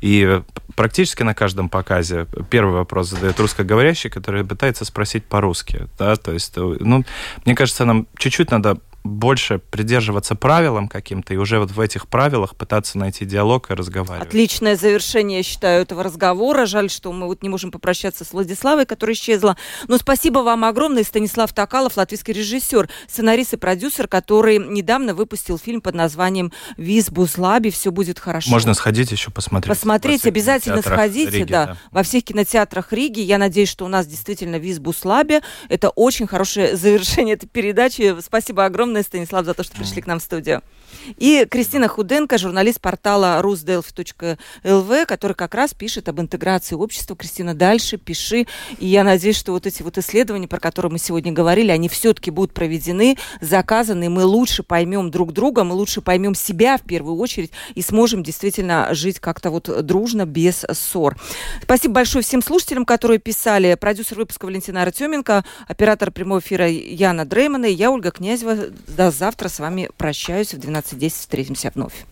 [0.00, 0.40] И
[0.76, 5.88] практически на каждом показе первый вопрос задает русскоговорящий, который пытается спросить по-русски.
[5.98, 6.16] Да?
[6.16, 7.04] То есть, э, ну,
[7.44, 12.56] мне кажется, нам чуть-чуть надо больше придерживаться правилам каким-то и уже вот в этих правилах
[12.56, 14.28] пытаться найти диалог и разговаривать.
[14.28, 16.66] Отличное завершение, я считаю, этого разговора.
[16.66, 19.56] Жаль, что мы вот не можем попрощаться с Владиславой, которая исчезла.
[19.86, 21.04] Но спасибо вам огромное.
[21.04, 27.70] Станислав Токалов, латвийский режиссер, сценарист и продюсер, который недавно выпустил фильм под названием «Виз Бузлаби.
[27.70, 28.50] Все будет хорошо».
[28.50, 29.74] Можно сходить еще посмотреть.
[29.74, 31.76] Посмотреть, обязательно сходите, Риги, да, да.
[31.90, 33.20] Во всех кинотеатрах Риги.
[33.20, 35.40] Я надеюсь, что у нас действительно «Виз Буслаби».
[35.68, 38.16] Это очень хорошее завершение этой передачи.
[38.20, 40.62] Спасибо огромное огромное, Станислав, за то, что пришли к нам в студию.
[41.16, 47.16] И Кристина Худенко, журналист портала rusdelfi.lv, который как раз пишет об интеграции общества.
[47.16, 48.46] Кристина, дальше пиши.
[48.78, 52.30] И я надеюсь, что вот эти вот исследования, про которые мы сегодня говорили, они все-таки
[52.30, 57.50] будут проведены, заказаны, мы лучше поймем друг друга, мы лучше поймем себя в первую очередь
[57.74, 61.16] и сможем действительно жить как-то вот дружно, без ссор.
[61.62, 63.74] Спасибо большое всем слушателям, которые писали.
[63.74, 68.56] Продюсер выпуска Валентина Артеменко, оператор прямого эфира Яна Дреймана и я, Ольга Князева.
[68.86, 72.06] До завтра с вами прощаюсь в 12 17.10 встретимся вновь.